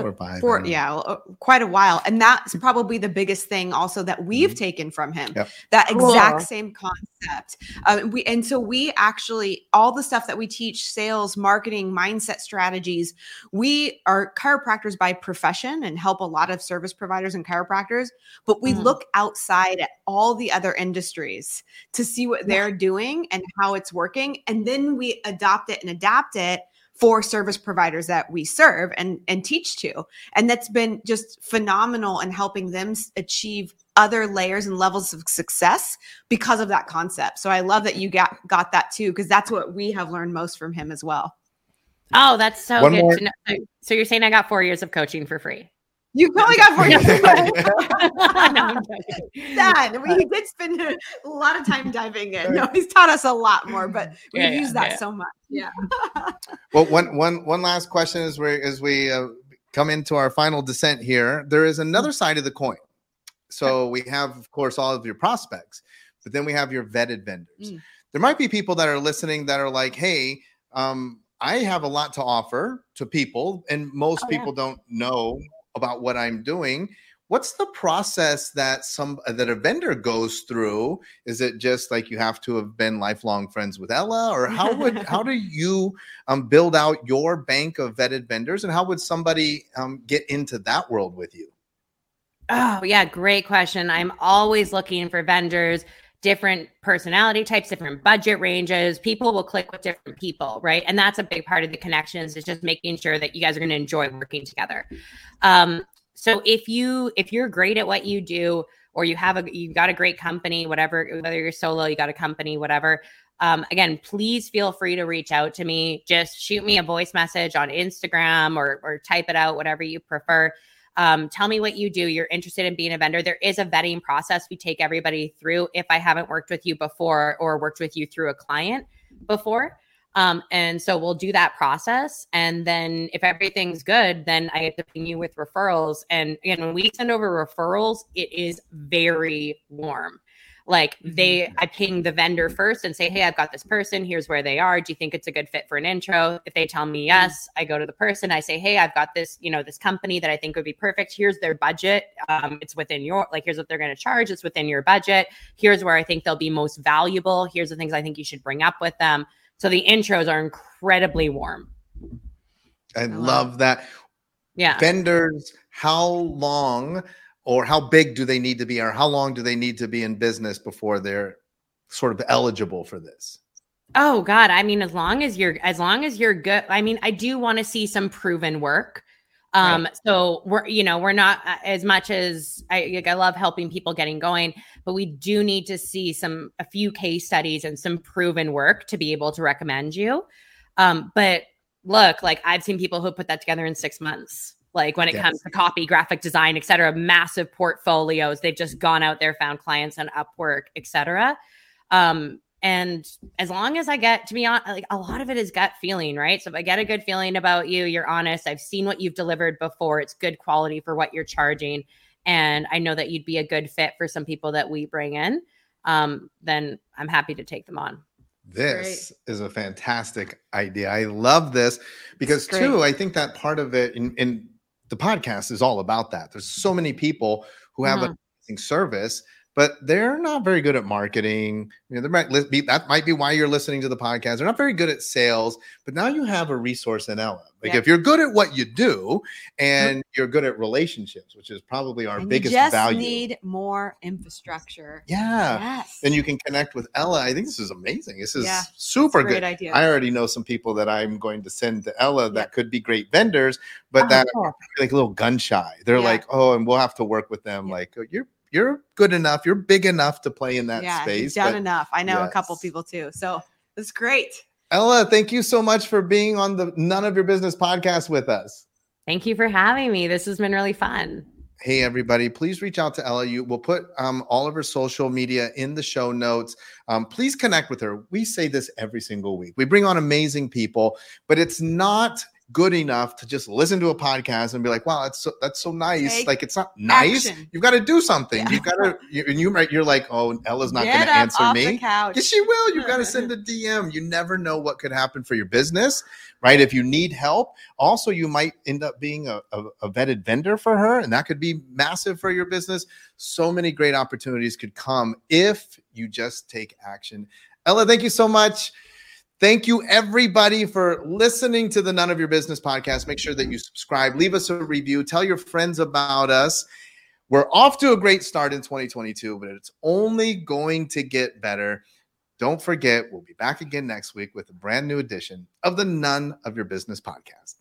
four 0.00 0.10
or 0.10 0.12
five. 0.12 0.40
Four, 0.40 0.64
yeah, 0.64 0.94
uh, 0.94 1.16
quite 1.40 1.62
a 1.62 1.66
while. 1.66 2.02
And 2.06 2.20
that's 2.20 2.54
probably 2.56 2.98
the 2.98 3.08
biggest 3.08 3.48
thing 3.48 3.72
also 3.72 4.02
that 4.02 4.24
we've 4.24 4.50
mm-hmm. 4.50 4.56
taken 4.56 4.90
from 4.90 5.12
him. 5.12 5.32
Yep. 5.36 5.48
That 5.70 5.90
exact 5.90 6.38
cool. 6.38 6.46
same 6.46 6.72
concept. 6.72 7.56
Uh, 7.86 8.06
we 8.10 8.24
and 8.24 8.44
so 8.44 8.58
we 8.58 8.92
actually 8.96 9.66
all 9.72 9.92
the 9.92 10.02
stuff 10.02 10.26
that 10.26 10.38
we 10.38 10.46
teach, 10.46 10.90
sales, 10.90 11.36
marketing, 11.36 11.92
mindset 11.92 12.40
strategies. 12.40 13.14
We 13.52 14.00
are 14.06 14.32
chiropractors 14.36 14.98
by 14.98 15.12
profession 15.12 15.84
and 15.84 15.98
help 15.98 16.20
a 16.20 16.24
lot 16.24 16.50
of 16.50 16.62
service 16.62 16.92
providers 16.92 17.34
and 17.34 17.46
chiropractors, 17.46 18.08
but 18.46 18.62
we 18.62 18.72
mm-hmm. 18.72 18.82
look 18.82 19.04
outside 19.14 19.78
at 19.78 19.90
all 20.06 20.34
the 20.34 20.50
other 20.50 20.74
industries 20.74 21.62
to 21.92 22.04
see 22.04 22.26
what 22.26 22.46
they're 22.46 22.72
doing 22.72 23.26
and 23.30 23.42
how 23.60 23.74
it's 23.74 23.92
working, 23.92 24.38
and 24.46 24.66
then 24.66 24.96
we 24.96 25.20
adopt 25.24 25.70
it 25.70 25.80
and 25.82 25.90
adapt 25.90 26.36
it 26.36 26.60
for 26.94 27.22
service 27.22 27.56
providers 27.56 28.06
that 28.06 28.30
we 28.30 28.44
serve 28.44 28.92
and 28.96 29.20
and 29.28 29.44
teach 29.44 29.76
to. 29.76 30.04
And 30.34 30.48
that's 30.48 30.68
been 30.68 31.00
just 31.06 31.42
phenomenal 31.42 32.20
in 32.20 32.30
helping 32.30 32.70
them 32.70 32.94
achieve 33.16 33.74
other 33.96 34.26
layers 34.26 34.66
and 34.66 34.78
levels 34.78 35.12
of 35.12 35.22
success 35.26 35.96
because 36.28 36.60
of 36.60 36.68
that 36.68 36.86
concept. 36.86 37.38
So 37.38 37.50
i 37.50 37.60
love 37.60 37.84
that 37.84 37.96
you 37.96 38.08
got 38.08 38.36
got 38.46 38.72
that 38.72 38.90
too 38.90 39.10
because 39.10 39.28
that's 39.28 39.50
what 39.50 39.74
we 39.74 39.90
have 39.92 40.10
learned 40.10 40.32
most 40.32 40.58
from 40.58 40.72
him 40.72 40.90
as 40.92 41.02
well. 41.02 41.34
Oh 42.14 42.36
that's 42.36 42.64
so 42.64 42.82
One 42.82 42.92
good 42.92 43.02
more. 43.02 43.16
to 43.16 43.24
know. 43.24 43.56
So 43.82 43.94
you're 43.94 44.04
saying 44.04 44.22
i 44.22 44.30
got 44.30 44.48
four 44.48 44.62
years 44.62 44.82
of 44.82 44.90
coaching 44.90 45.26
for 45.26 45.38
free 45.38 45.70
you 46.14 46.30
probably 46.32 46.56
got 46.56 46.76
four 46.76 46.86
years. 46.86 47.04
no, 48.52 49.54
Dad, 49.54 50.02
we 50.02 50.24
did 50.26 50.46
spend 50.46 50.80
a 50.80 51.28
lot 51.28 51.58
of 51.58 51.66
time 51.66 51.90
diving 51.90 52.34
in. 52.34 52.54
No, 52.54 52.68
he's 52.72 52.86
taught 52.88 53.08
us 53.08 53.24
a 53.24 53.32
lot 53.32 53.68
more, 53.68 53.88
but 53.88 54.12
we 54.34 54.40
yeah, 54.40 54.50
use 54.50 54.72
that 54.74 54.90
yeah. 54.90 54.96
so 54.96 55.12
much. 55.12 55.26
Yeah. 55.48 55.70
well, 56.74 56.84
one 56.86 57.16
one 57.16 57.44
one 57.44 57.62
last 57.62 57.88
question 57.88 58.22
as 58.22 58.38
we 58.38 58.60
as 58.60 58.80
we 58.80 59.10
uh, 59.10 59.28
come 59.72 59.88
into 59.88 60.14
our 60.14 60.30
final 60.30 60.60
descent 60.60 61.02
here. 61.02 61.46
There 61.48 61.64
is 61.64 61.78
another 61.78 62.10
mm. 62.10 62.14
side 62.14 62.36
of 62.36 62.44
the 62.44 62.50
coin. 62.50 62.76
So 63.50 63.88
we 63.88 64.02
have, 64.08 64.36
of 64.38 64.50
course, 64.50 64.78
all 64.78 64.94
of 64.94 65.04
your 65.04 65.14
prospects, 65.14 65.82
but 66.24 66.32
then 66.32 66.46
we 66.46 66.52
have 66.52 66.72
your 66.72 66.84
vetted 66.84 67.24
vendors. 67.24 67.70
Mm. 67.70 67.80
There 68.12 68.20
might 68.20 68.38
be 68.38 68.48
people 68.48 68.74
that 68.76 68.88
are 68.88 68.98
listening 68.98 69.46
that 69.46 69.60
are 69.60 69.70
like, 69.70 69.94
"Hey, 69.94 70.40
um, 70.72 71.20
I 71.40 71.58
have 71.58 71.82
a 71.82 71.88
lot 71.88 72.12
to 72.14 72.22
offer 72.22 72.84
to 72.96 73.06
people, 73.06 73.64
and 73.70 73.90
most 73.92 74.24
oh, 74.24 74.28
people 74.28 74.54
yeah. 74.56 74.64
don't 74.64 74.80
know 74.88 75.40
about 75.74 76.02
what 76.02 76.16
I'm 76.16 76.42
doing. 76.42 76.88
What's 77.28 77.54
the 77.54 77.66
process 77.72 78.50
that 78.50 78.84
some 78.84 79.18
that 79.26 79.48
a 79.48 79.54
vendor 79.54 79.94
goes 79.94 80.40
through? 80.40 81.00
Is 81.24 81.40
it 81.40 81.56
just 81.56 81.90
like 81.90 82.10
you 82.10 82.18
have 82.18 82.42
to 82.42 82.56
have 82.56 82.76
been 82.76 83.00
lifelong 83.00 83.48
friends 83.48 83.78
with 83.78 83.90
Ella, 83.90 84.30
or 84.30 84.48
how 84.48 84.74
would 84.74 84.98
how 84.98 85.22
do 85.22 85.32
you 85.32 85.94
um, 86.28 86.48
build 86.48 86.76
out 86.76 86.98
your 87.06 87.38
bank 87.38 87.78
of 87.78 87.96
vetted 87.96 88.28
vendors, 88.28 88.64
and 88.64 88.72
how 88.72 88.84
would 88.84 89.00
somebody 89.00 89.64
um, 89.76 90.02
get 90.06 90.28
into 90.28 90.58
that 90.58 90.90
world 90.90 91.16
with 91.16 91.34
you? 91.34 91.48
Oh 92.50 92.82
yeah, 92.84 93.06
great 93.06 93.46
question. 93.46 93.88
I'm 93.88 94.12
always 94.18 94.72
looking 94.72 95.08
for 95.08 95.22
vendors 95.22 95.86
different 96.22 96.68
personality 96.82 97.42
types, 97.44 97.68
different 97.68 98.02
budget 98.02 98.38
ranges. 98.40 98.98
People 98.98 99.32
will 99.32 99.42
click 99.42 99.70
with 99.72 99.82
different 99.82 100.18
people, 100.18 100.60
right? 100.62 100.84
And 100.86 100.98
that's 100.98 101.18
a 101.18 101.22
big 101.24 101.44
part 101.44 101.64
of 101.64 101.72
the 101.72 101.76
connections 101.76 102.36
is 102.36 102.44
just 102.44 102.62
making 102.62 102.96
sure 102.96 103.18
that 103.18 103.34
you 103.34 103.40
guys 103.40 103.56
are 103.56 103.60
going 103.60 103.70
to 103.70 103.76
enjoy 103.76 104.08
working 104.08 104.44
together. 104.44 104.86
Um, 105.42 105.84
so 106.14 106.40
if 106.44 106.68
you 106.68 107.10
if 107.16 107.32
you're 107.32 107.48
great 107.48 107.76
at 107.76 107.86
what 107.86 108.06
you 108.06 108.20
do, 108.20 108.64
or 108.94 109.04
you 109.04 109.16
have 109.16 109.36
a 109.36 109.44
you 109.52 109.74
got 109.74 109.88
a 109.88 109.92
great 109.92 110.18
company, 110.18 110.66
whatever, 110.66 111.20
whether 111.22 111.38
you're 111.38 111.52
solo, 111.52 111.86
you 111.86 111.96
got 111.96 112.08
a 112.08 112.12
company, 112.12 112.56
whatever. 112.56 113.02
Um, 113.40 113.66
again, 113.72 113.98
please 114.04 114.48
feel 114.48 114.70
free 114.70 114.94
to 114.94 115.02
reach 115.02 115.32
out 115.32 115.54
to 115.54 115.64
me. 115.64 116.04
Just 116.06 116.40
shoot 116.40 116.64
me 116.64 116.78
a 116.78 116.82
voice 116.82 117.12
message 117.12 117.56
on 117.56 117.70
Instagram 117.70 118.56
or 118.56 118.80
or 118.84 118.98
type 118.98 119.24
it 119.28 119.34
out, 119.34 119.56
whatever 119.56 119.82
you 119.82 119.98
prefer. 119.98 120.52
Um, 120.96 121.28
tell 121.28 121.48
me 121.48 121.60
what 121.60 121.76
you 121.76 121.90
do. 121.90 122.06
You're 122.06 122.28
interested 122.30 122.66
in 122.66 122.74
being 122.74 122.92
a 122.92 122.98
vendor. 122.98 123.22
There 123.22 123.38
is 123.42 123.58
a 123.58 123.64
vetting 123.64 124.02
process 124.02 124.46
we 124.50 124.56
take 124.56 124.80
everybody 124.80 125.34
through 125.40 125.68
if 125.74 125.86
I 125.88 125.98
haven't 125.98 126.28
worked 126.28 126.50
with 126.50 126.66
you 126.66 126.76
before 126.76 127.36
or 127.40 127.58
worked 127.58 127.80
with 127.80 127.96
you 127.96 128.06
through 128.06 128.30
a 128.30 128.34
client 128.34 128.86
before. 129.26 129.78
Um, 130.14 130.42
and 130.50 130.80
so 130.80 130.98
we'll 130.98 131.14
do 131.14 131.32
that 131.32 131.56
process. 131.56 132.26
And 132.32 132.66
then 132.66 133.08
if 133.14 133.24
everything's 133.24 133.82
good, 133.82 134.26
then 134.26 134.50
I 134.52 134.60
get 134.60 134.76
to 134.76 134.84
ping 134.84 135.06
you 135.06 135.18
with 135.18 135.34
referrals. 135.36 136.04
And 136.10 136.36
again, 136.44 136.60
when 136.60 136.74
we 136.74 136.90
send 136.94 137.10
over 137.10 137.46
referrals, 137.46 138.00
it 138.14 138.30
is 138.32 138.60
very 138.72 139.62
warm. 139.70 140.20
Like 140.66 140.96
they, 141.02 141.40
mm-hmm. 141.40 141.54
I 141.58 141.66
ping 141.66 142.02
the 142.02 142.12
vendor 142.12 142.48
first 142.48 142.84
and 142.84 142.94
say, 142.94 143.08
Hey, 143.08 143.24
I've 143.24 143.36
got 143.36 143.52
this 143.52 143.64
person. 143.64 144.04
Here's 144.04 144.28
where 144.28 144.42
they 144.42 144.58
are. 144.58 144.80
Do 144.80 144.92
you 144.92 144.96
think 144.96 145.14
it's 145.14 145.26
a 145.26 145.32
good 145.32 145.48
fit 145.48 145.66
for 145.68 145.76
an 145.76 145.84
intro? 145.84 146.40
If 146.46 146.54
they 146.54 146.66
tell 146.66 146.86
me 146.86 147.00
mm-hmm. 147.00 147.06
yes, 147.06 147.48
I 147.56 147.64
go 147.64 147.78
to 147.78 147.86
the 147.86 147.92
person. 147.92 148.30
I 148.30 148.40
say, 148.40 148.58
Hey, 148.58 148.78
I've 148.78 148.94
got 148.94 149.10
this, 149.14 149.38
you 149.40 149.50
know, 149.50 149.62
this 149.62 149.78
company 149.78 150.20
that 150.20 150.30
I 150.30 150.36
think 150.36 150.56
would 150.56 150.64
be 150.64 150.72
perfect. 150.72 151.12
Here's 151.16 151.38
their 151.38 151.54
budget. 151.54 152.04
Um, 152.28 152.58
it's 152.62 152.76
within 152.76 153.02
your, 153.02 153.26
like, 153.32 153.44
here's 153.44 153.56
what 153.56 153.68
they're 153.68 153.78
going 153.78 153.94
to 153.94 154.00
charge. 154.00 154.30
It's 154.30 154.44
within 154.44 154.68
your 154.68 154.82
budget. 154.82 155.28
Here's 155.56 155.82
where 155.82 155.96
I 155.96 156.02
think 156.02 156.24
they'll 156.24 156.36
be 156.36 156.50
most 156.50 156.78
valuable. 156.78 157.46
Here's 157.52 157.70
the 157.70 157.76
things 157.76 157.92
I 157.92 158.02
think 158.02 158.18
you 158.18 158.24
should 158.24 158.42
bring 158.42 158.62
up 158.62 158.76
with 158.80 158.96
them. 158.98 159.26
So 159.58 159.68
the 159.68 159.84
intros 159.88 160.28
are 160.28 160.40
incredibly 160.40 161.28
warm. 161.28 161.68
I, 162.96 163.02
I 163.02 163.06
love 163.06 163.58
that. 163.58 163.86
Yeah. 164.54 164.78
Vendors, 164.78 165.52
how 165.70 166.06
long 166.06 167.02
or 167.44 167.64
how 167.64 167.80
big 167.80 168.14
do 168.14 168.24
they 168.24 168.38
need 168.38 168.58
to 168.58 168.66
be 168.66 168.80
or 168.80 168.90
how 168.90 169.06
long 169.06 169.34
do 169.34 169.42
they 169.42 169.56
need 169.56 169.78
to 169.78 169.88
be 169.88 170.04
in 170.04 170.14
business 170.14 170.58
before 170.58 171.00
they're 171.00 171.38
sort 171.88 172.12
of 172.12 172.22
eligible 172.28 172.84
for 172.84 173.00
this? 173.00 173.38
Oh 173.94 174.22
god. 174.22 174.50
I 174.50 174.62
mean 174.62 174.82
as 174.82 174.94
long 174.94 175.22
as 175.22 175.36
you're 175.36 175.58
as 175.62 175.78
long 175.78 176.04
as 176.04 176.18
you're 176.18 176.34
good 176.34 176.64
i 176.68 176.80
mean 176.80 176.98
i 177.02 177.10
do 177.10 177.38
want 177.38 177.58
to 177.58 177.64
see 177.64 177.86
some 177.86 178.08
proven 178.08 178.60
work. 178.60 179.02
Um 179.54 179.84
right. 179.84 179.98
so 180.06 180.42
we're 180.46 180.66
you 180.66 180.82
know 180.82 180.98
we're 180.98 181.12
not 181.12 181.40
uh, 181.46 181.56
as 181.64 181.84
much 181.84 182.10
as 182.10 182.64
i 182.70 182.90
like, 182.94 183.06
i 183.06 183.12
love 183.12 183.36
helping 183.36 183.70
people 183.70 183.92
getting 183.92 184.18
going 184.18 184.54
but 184.84 184.94
we 184.94 185.04
do 185.04 185.44
need 185.44 185.66
to 185.66 185.76
see 185.76 186.12
some 186.12 186.50
a 186.58 186.64
few 186.64 186.90
case 186.90 187.26
studies 187.26 187.64
and 187.64 187.78
some 187.78 187.98
proven 187.98 188.52
work 188.52 188.86
to 188.86 188.96
be 188.96 189.12
able 189.12 189.32
to 189.32 189.42
recommend 189.42 189.94
you. 189.94 190.24
Um 190.78 191.12
but 191.14 191.42
look 191.84 192.22
like 192.22 192.40
i've 192.44 192.62
seen 192.62 192.78
people 192.78 193.02
who 193.02 193.10
put 193.12 193.28
that 193.28 193.40
together 193.40 193.66
in 193.66 193.74
six 193.74 194.00
months 194.00 194.54
like 194.74 194.96
when 194.96 195.08
it 195.08 195.14
yes. 195.14 195.22
comes 195.22 195.40
to 195.42 195.50
copy 195.50 195.86
graphic 195.86 196.20
design 196.20 196.56
et 196.56 196.64
cetera 196.64 196.94
massive 196.94 197.50
portfolios 197.52 198.40
they've 198.40 198.56
just 198.56 198.78
gone 198.78 199.02
out 199.02 199.20
there 199.20 199.34
found 199.34 199.58
clients 199.58 199.98
on 199.98 200.10
upwork 200.16 200.62
et 200.76 200.86
cetera 200.86 201.36
um, 201.90 202.40
and 202.62 203.06
as 203.38 203.50
long 203.50 203.76
as 203.76 203.88
i 203.88 203.96
get 203.96 204.26
to 204.26 204.34
be 204.34 204.46
on 204.46 204.60
like 204.66 204.84
a 204.90 204.96
lot 204.96 205.20
of 205.20 205.30
it 205.30 205.36
is 205.36 205.50
gut 205.50 205.72
feeling 205.80 206.16
right 206.16 206.42
so 206.42 206.50
if 206.50 206.56
i 206.56 206.62
get 206.62 206.78
a 206.78 206.84
good 206.84 207.02
feeling 207.02 207.36
about 207.36 207.68
you 207.68 207.84
you're 207.84 208.06
honest 208.06 208.46
i've 208.46 208.60
seen 208.60 208.84
what 208.84 209.00
you've 209.00 209.14
delivered 209.14 209.58
before 209.58 210.00
it's 210.00 210.14
good 210.14 210.38
quality 210.38 210.80
for 210.80 210.94
what 210.94 211.12
you're 211.12 211.24
charging 211.24 211.82
and 212.26 212.66
i 212.70 212.78
know 212.78 212.94
that 212.94 213.10
you'd 213.10 213.24
be 213.24 213.38
a 213.38 213.46
good 213.46 213.70
fit 213.70 213.94
for 213.98 214.06
some 214.06 214.24
people 214.24 214.52
that 214.52 214.68
we 214.68 214.86
bring 214.86 215.14
in 215.14 215.42
um, 215.84 216.30
then 216.42 216.78
i'm 216.96 217.08
happy 217.08 217.34
to 217.34 217.44
take 217.44 217.66
them 217.66 217.78
on 217.78 217.98
this 218.44 219.12
Great. 219.26 219.32
is 219.32 219.40
a 219.40 219.48
fantastic 219.48 220.40
idea. 220.52 220.90
I 220.90 221.04
love 221.04 221.52
this 221.52 221.78
because 222.18 222.46
too, 222.46 222.82
I 222.82 222.92
think 222.92 223.14
that 223.14 223.34
part 223.34 223.58
of 223.58 223.74
it 223.74 223.94
in, 223.94 224.14
in 224.16 224.48
the 224.92 224.96
podcast 224.98 225.50
is 225.50 225.62
all 225.62 225.80
about 225.80 226.10
that. 226.10 226.30
There's 226.30 226.50
so 226.50 226.74
many 226.74 226.92
people 226.92 227.46
who 227.76 227.84
have 227.84 228.00
mm-hmm. 228.00 228.54
a 228.54 228.58
service 228.58 229.22
but 229.54 229.72
they're 229.82 230.18
not 230.18 230.44
very 230.44 230.60
good 230.60 230.76
at 230.76 230.84
marketing. 230.84 231.70
You 231.90 232.00
know, 232.00 232.08
might 232.08 232.30
be 232.50 232.62
that 232.62 232.88
might 232.88 233.04
be 233.04 233.12
why 233.12 233.32
you're 233.32 233.48
listening 233.48 233.80
to 233.82 233.88
the 233.88 233.96
podcast. 233.96 234.38
They're 234.38 234.46
not 234.46 234.56
very 234.56 234.72
good 234.72 234.88
at 234.88 235.02
sales, 235.02 235.58
but 235.84 235.94
now 235.94 236.08
you 236.08 236.24
have 236.24 236.50
a 236.50 236.56
resource 236.56 237.08
in 237.08 237.18
Ella. 237.18 237.42
Like 237.62 237.74
yeah. 237.74 237.78
if 237.78 237.86
you're 237.86 237.98
good 237.98 238.18
at 238.18 238.32
what 238.32 238.56
you 238.56 238.64
do 238.64 239.22
and 239.58 239.98
mm-hmm. 239.98 240.08
you're 240.16 240.26
good 240.26 240.44
at 240.44 240.58
relationships, 240.58 241.36
which 241.36 241.50
is 241.50 241.60
probably 241.60 242.06
our 242.06 242.18
and 242.18 242.28
biggest 242.28 242.52
just 242.52 242.72
value. 242.72 242.98
Need 242.98 243.38
more 243.42 243.96
infrastructure. 244.02 245.04
Yeah. 245.06 245.60
Yes. 245.60 246.00
And 246.02 246.14
you 246.14 246.22
can 246.22 246.38
connect 246.38 246.74
with 246.74 246.88
Ella. 246.94 247.20
I 247.20 247.32
think 247.32 247.46
this 247.46 247.60
is 247.60 247.70
amazing. 247.70 248.18
This 248.18 248.34
is 248.34 248.46
yeah, 248.46 248.62
super 248.76 249.22
good. 249.22 249.44
Idea. 249.44 249.72
I 249.72 249.86
already 249.86 250.10
know 250.10 250.26
some 250.26 250.42
people 250.42 250.74
that 250.74 250.88
I'm 250.88 251.18
going 251.18 251.42
to 251.42 251.50
send 251.50 251.84
to 251.84 252.02
Ella 252.02 252.30
that 252.30 252.40
yep. 252.40 252.52
could 252.52 252.70
be 252.70 252.80
great 252.80 253.12
vendors, 253.12 253.58
but 253.92 254.06
oh, 254.06 254.08
that 254.08 254.26
like 254.78 254.90
a 254.90 254.94
little 254.94 255.10
gun 255.10 255.38
shy. 255.38 255.72
They're 255.84 255.98
yeah. 255.98 256.04
like, 256.04 256.24
oh, 256.30 256.54
and 256.54 256.66
we'll 256.66 256.78
have 256.78 256.94
to 256.96 257.04
work 257.04 257.30
with 257.30 257.44
them. 257.44 257.68
Like 257.68 257.94
oh, 257.96 258.04
you're 258.10 258.26
you're 258.52 258.82
good 258.94 259.12
enough. 259.12 259.44
You're 259.44 259.56
big 259.56 259.86
enough 259.86 260.20
to 260.22 260.30
play 260.30 260.58
in 260.58 260.66
that 260.68 260.82
space. 260.82 260.86
yeah, 260.86 261.02
space. 261.02 261.34
Done 261.34 261.56
enough. 261.56 261.88
I 261.92 262.02
know 262.02 262.20
yes. 262.20 262.28
a 262.28 262.32
couple 262.32 262.56
people 262.56 262.84
too. 262.84 263.10
So 263.12 263.42
it's 263.76 263.90
great. 263.90 264.32
Ella, 264.70 265.06
thank 265.10 265.32
you 265.32 265.42
so 265.42 265.60
much 265.60 265.88
for 265.88 266.00
being 266.00 266.36
on 266.36 266.56
the 266.56 266.72
None 266.76 267.04
of 267.04 267.14
Your 267.14 267.24
Business 267.24 267.56
podcast 267.56 268.08
with 268.08 268.28
us. 268.28 268.66
Thank 269.06 269.26
you 269.26 269.34
for 269.34 269.48
having 269.48 269.90
me. 269.90 270.06
This 270.06 270.24
has 270.26 270.38
been 270.38 270.52
really 270.52 270.72
fun. 270.72 271.26
Hey, 271.60 271.82
everybody, 271.82 272.28
please 272.28 272.60
reach 272.60 272.78
out 272.78 272.94
to 272.94 273.06
Ella. 273.06 273.24
You, 273.24 273.44
we'll 273.44 273.58
put 273.58 273.84
um, 273.98 274.24
all 274.28 274.46
of 274.46 274.54
her 274.54 274.62
social 274.62 275.08
media 275.10 275.50
in 275.56 275.74
the 275.74 275.82
show 275.82 276.10
notes. 276.10 276.56
Um, 276.88 277.06
please 277.06 277.36
connect 277.36 277.70
with 277.70 277.80
her. 277.80 278.04
We 278.10 278.24
say 278.24 278.48
this 278.48 278.70
every 278.78 279.00
single 279.00 279.38
week. 279.38 279.54
We 279.56 279.64
bring 279.64 279.84
on 279.84 279.96
amazing 279.96 280.48
people, 280.48 280.98
but 281.28 281.38
it's 281.38 281.60
not 281.60 282.24
good 282.52 282.74
enough 282.74 283.16
to 283.16 283.26
just 283.26 283.48
listen 283.48 283.80
to 283.80 283.88
a 283.88 283.94
podcast 283.94 284.54
and 284.54 284.62
be 284.62 284.70
like, 284.70 284.84
"Wow, 284.86 285.04
that's 285.04 285.18
so, 285.18 285.32
that's 285.40 285.60
so 285.60 285.72
nice." 285.72 286.18
Take 286.18 286.26
like 286.26 286.42
it's 286.42 286.56
not 286.56 286.72
nice. 286.76 287.26
Action. 287.26 287.48
You've 287.52 287.62
got 287.62 287.70
to 287.70 287.80
do 287.80 288.00
something. 288.00 288.38
Yeah. 288.40 288.50
You've 288.50 288.62
got 288.62 288.76
to. 288.76 288.98
You, 289.10 289.24
and 289.26 289.40
you 289.40 289.56
you're 289.70 289.84
like, 289.84 290.06
"Oh, 290.10 290.38
Ella's 290.46 290.72
not 290.72 290.84
going 290.84 291.06
to 291.06 291.14
answer 291.14 291.52
me." 291.52 291.78
Yes, 291.80 292.26
she 292.26 292.40
will. 292.40 292.74
You've 292.74 292.86
got 292.86 292.98
to 292.98 293.04
send 293.04 293.32
a 293.32 293.36
DM. 293.36 293.92
You 293.92 294.02
never 294.02 294.36
know 294.38 294.58
what 294.58 294.78
could 294.78 294.92
happen 294.92 295.24
for 295.24 295.34
your 295.34 295.46
business, 295.46 296.04
right? 296.42 296.60
If 296.60 296.74
you 296.74 296.82
need 296.82 297.12
help, 297.12 297.54
also 297.78 298.10
you 298.10 298.28
might 298.28 298.52
end 298.66 298.82
up 298.82 299.00
being 299.00 299.28
a, 299.28 299.40
a, 299.52 299.64
a 299.82 299.90
vetted 299.90 300.24
vendor 300.24 300.56
for 300.56 300.76
her, 300.76 301.00
and 301.00 301.12
that 301.12 301.26
could 301.26 301.40
be 301.40 301.60
massive 301.70 302.20
for 302.20 302.30
your 302.30 302.46
business. 302.46 302.86
So 303.16 303.52
many 303.52 303.72
great 303.72 303.94
opportunities 303.94 304.56
could 304.56 304.74
come 304.74 305.16
if 305.28 305.80
you 305.92 306.08
just 306.08 306.50
take 306.50 306.76
action. 306.84 307.26
Ella, 307.66 307.86
thank 307.86 308.02
you 308.02 308.10
so 308.10 308.26
much. 308.26 308.72
Thank 309.42 309.66
you, 309.66 309.82
everybody, 309.88 310.64
for 310.66 311.04
listening 311.04 311.68
to 311.70 311.82
the 311.82 311.92
None 311.92 312.10
of 312.10 312.18
Your 312.20 312.28
Business 312.28 312.60
podcast. 312.60 313.08
Make 313.08 313.18
sure 313.18 313.34
that 313.34 313.50
you 313.50 313.58
subscribe, 313.58 314.14
leave 314.14 314.34
us 314.34 314.50
a 314.50 314.62
review, 314.62 315.02
tell 315.02 315.24
your 315.24 315.36
friends 315.36 315.80
about 315.80 316.30
us. 316.30 316.64
We're 317.28 317.50
off 317.50 317.76
to 317.78 317.90
a 317.90 317.96
great 317.96 318.22
start 318.22 318.52
in 318.52 318.60
2022, 318.60 319.40
but 319.40 319.48
it's 319.48 319.72
only 319.82 320.36
going 320.36 320.86
to 320.90 321.02
get 321.02 321.40
better. 321.40 321.82
Don't 322.38 322.62
forget, 322.62 323.06
we'll 323.10 323.22
be 323.22 323.32
back 323.32 323.60
again 323.60 323.84
next 323.84 324.14
week 324.14 324.32
with 324.32 324.48
a 324.48 324.52
brand 324.52 324.86
new 324.86 325.00
edition 325.00 325.48
of 325.64 325.76
the 325.76 325.84
None 325.84 326.38
of 326.44 326.54
Your 326.54 326.64
Business 326.64 327.00
podcast. 327.00 327.56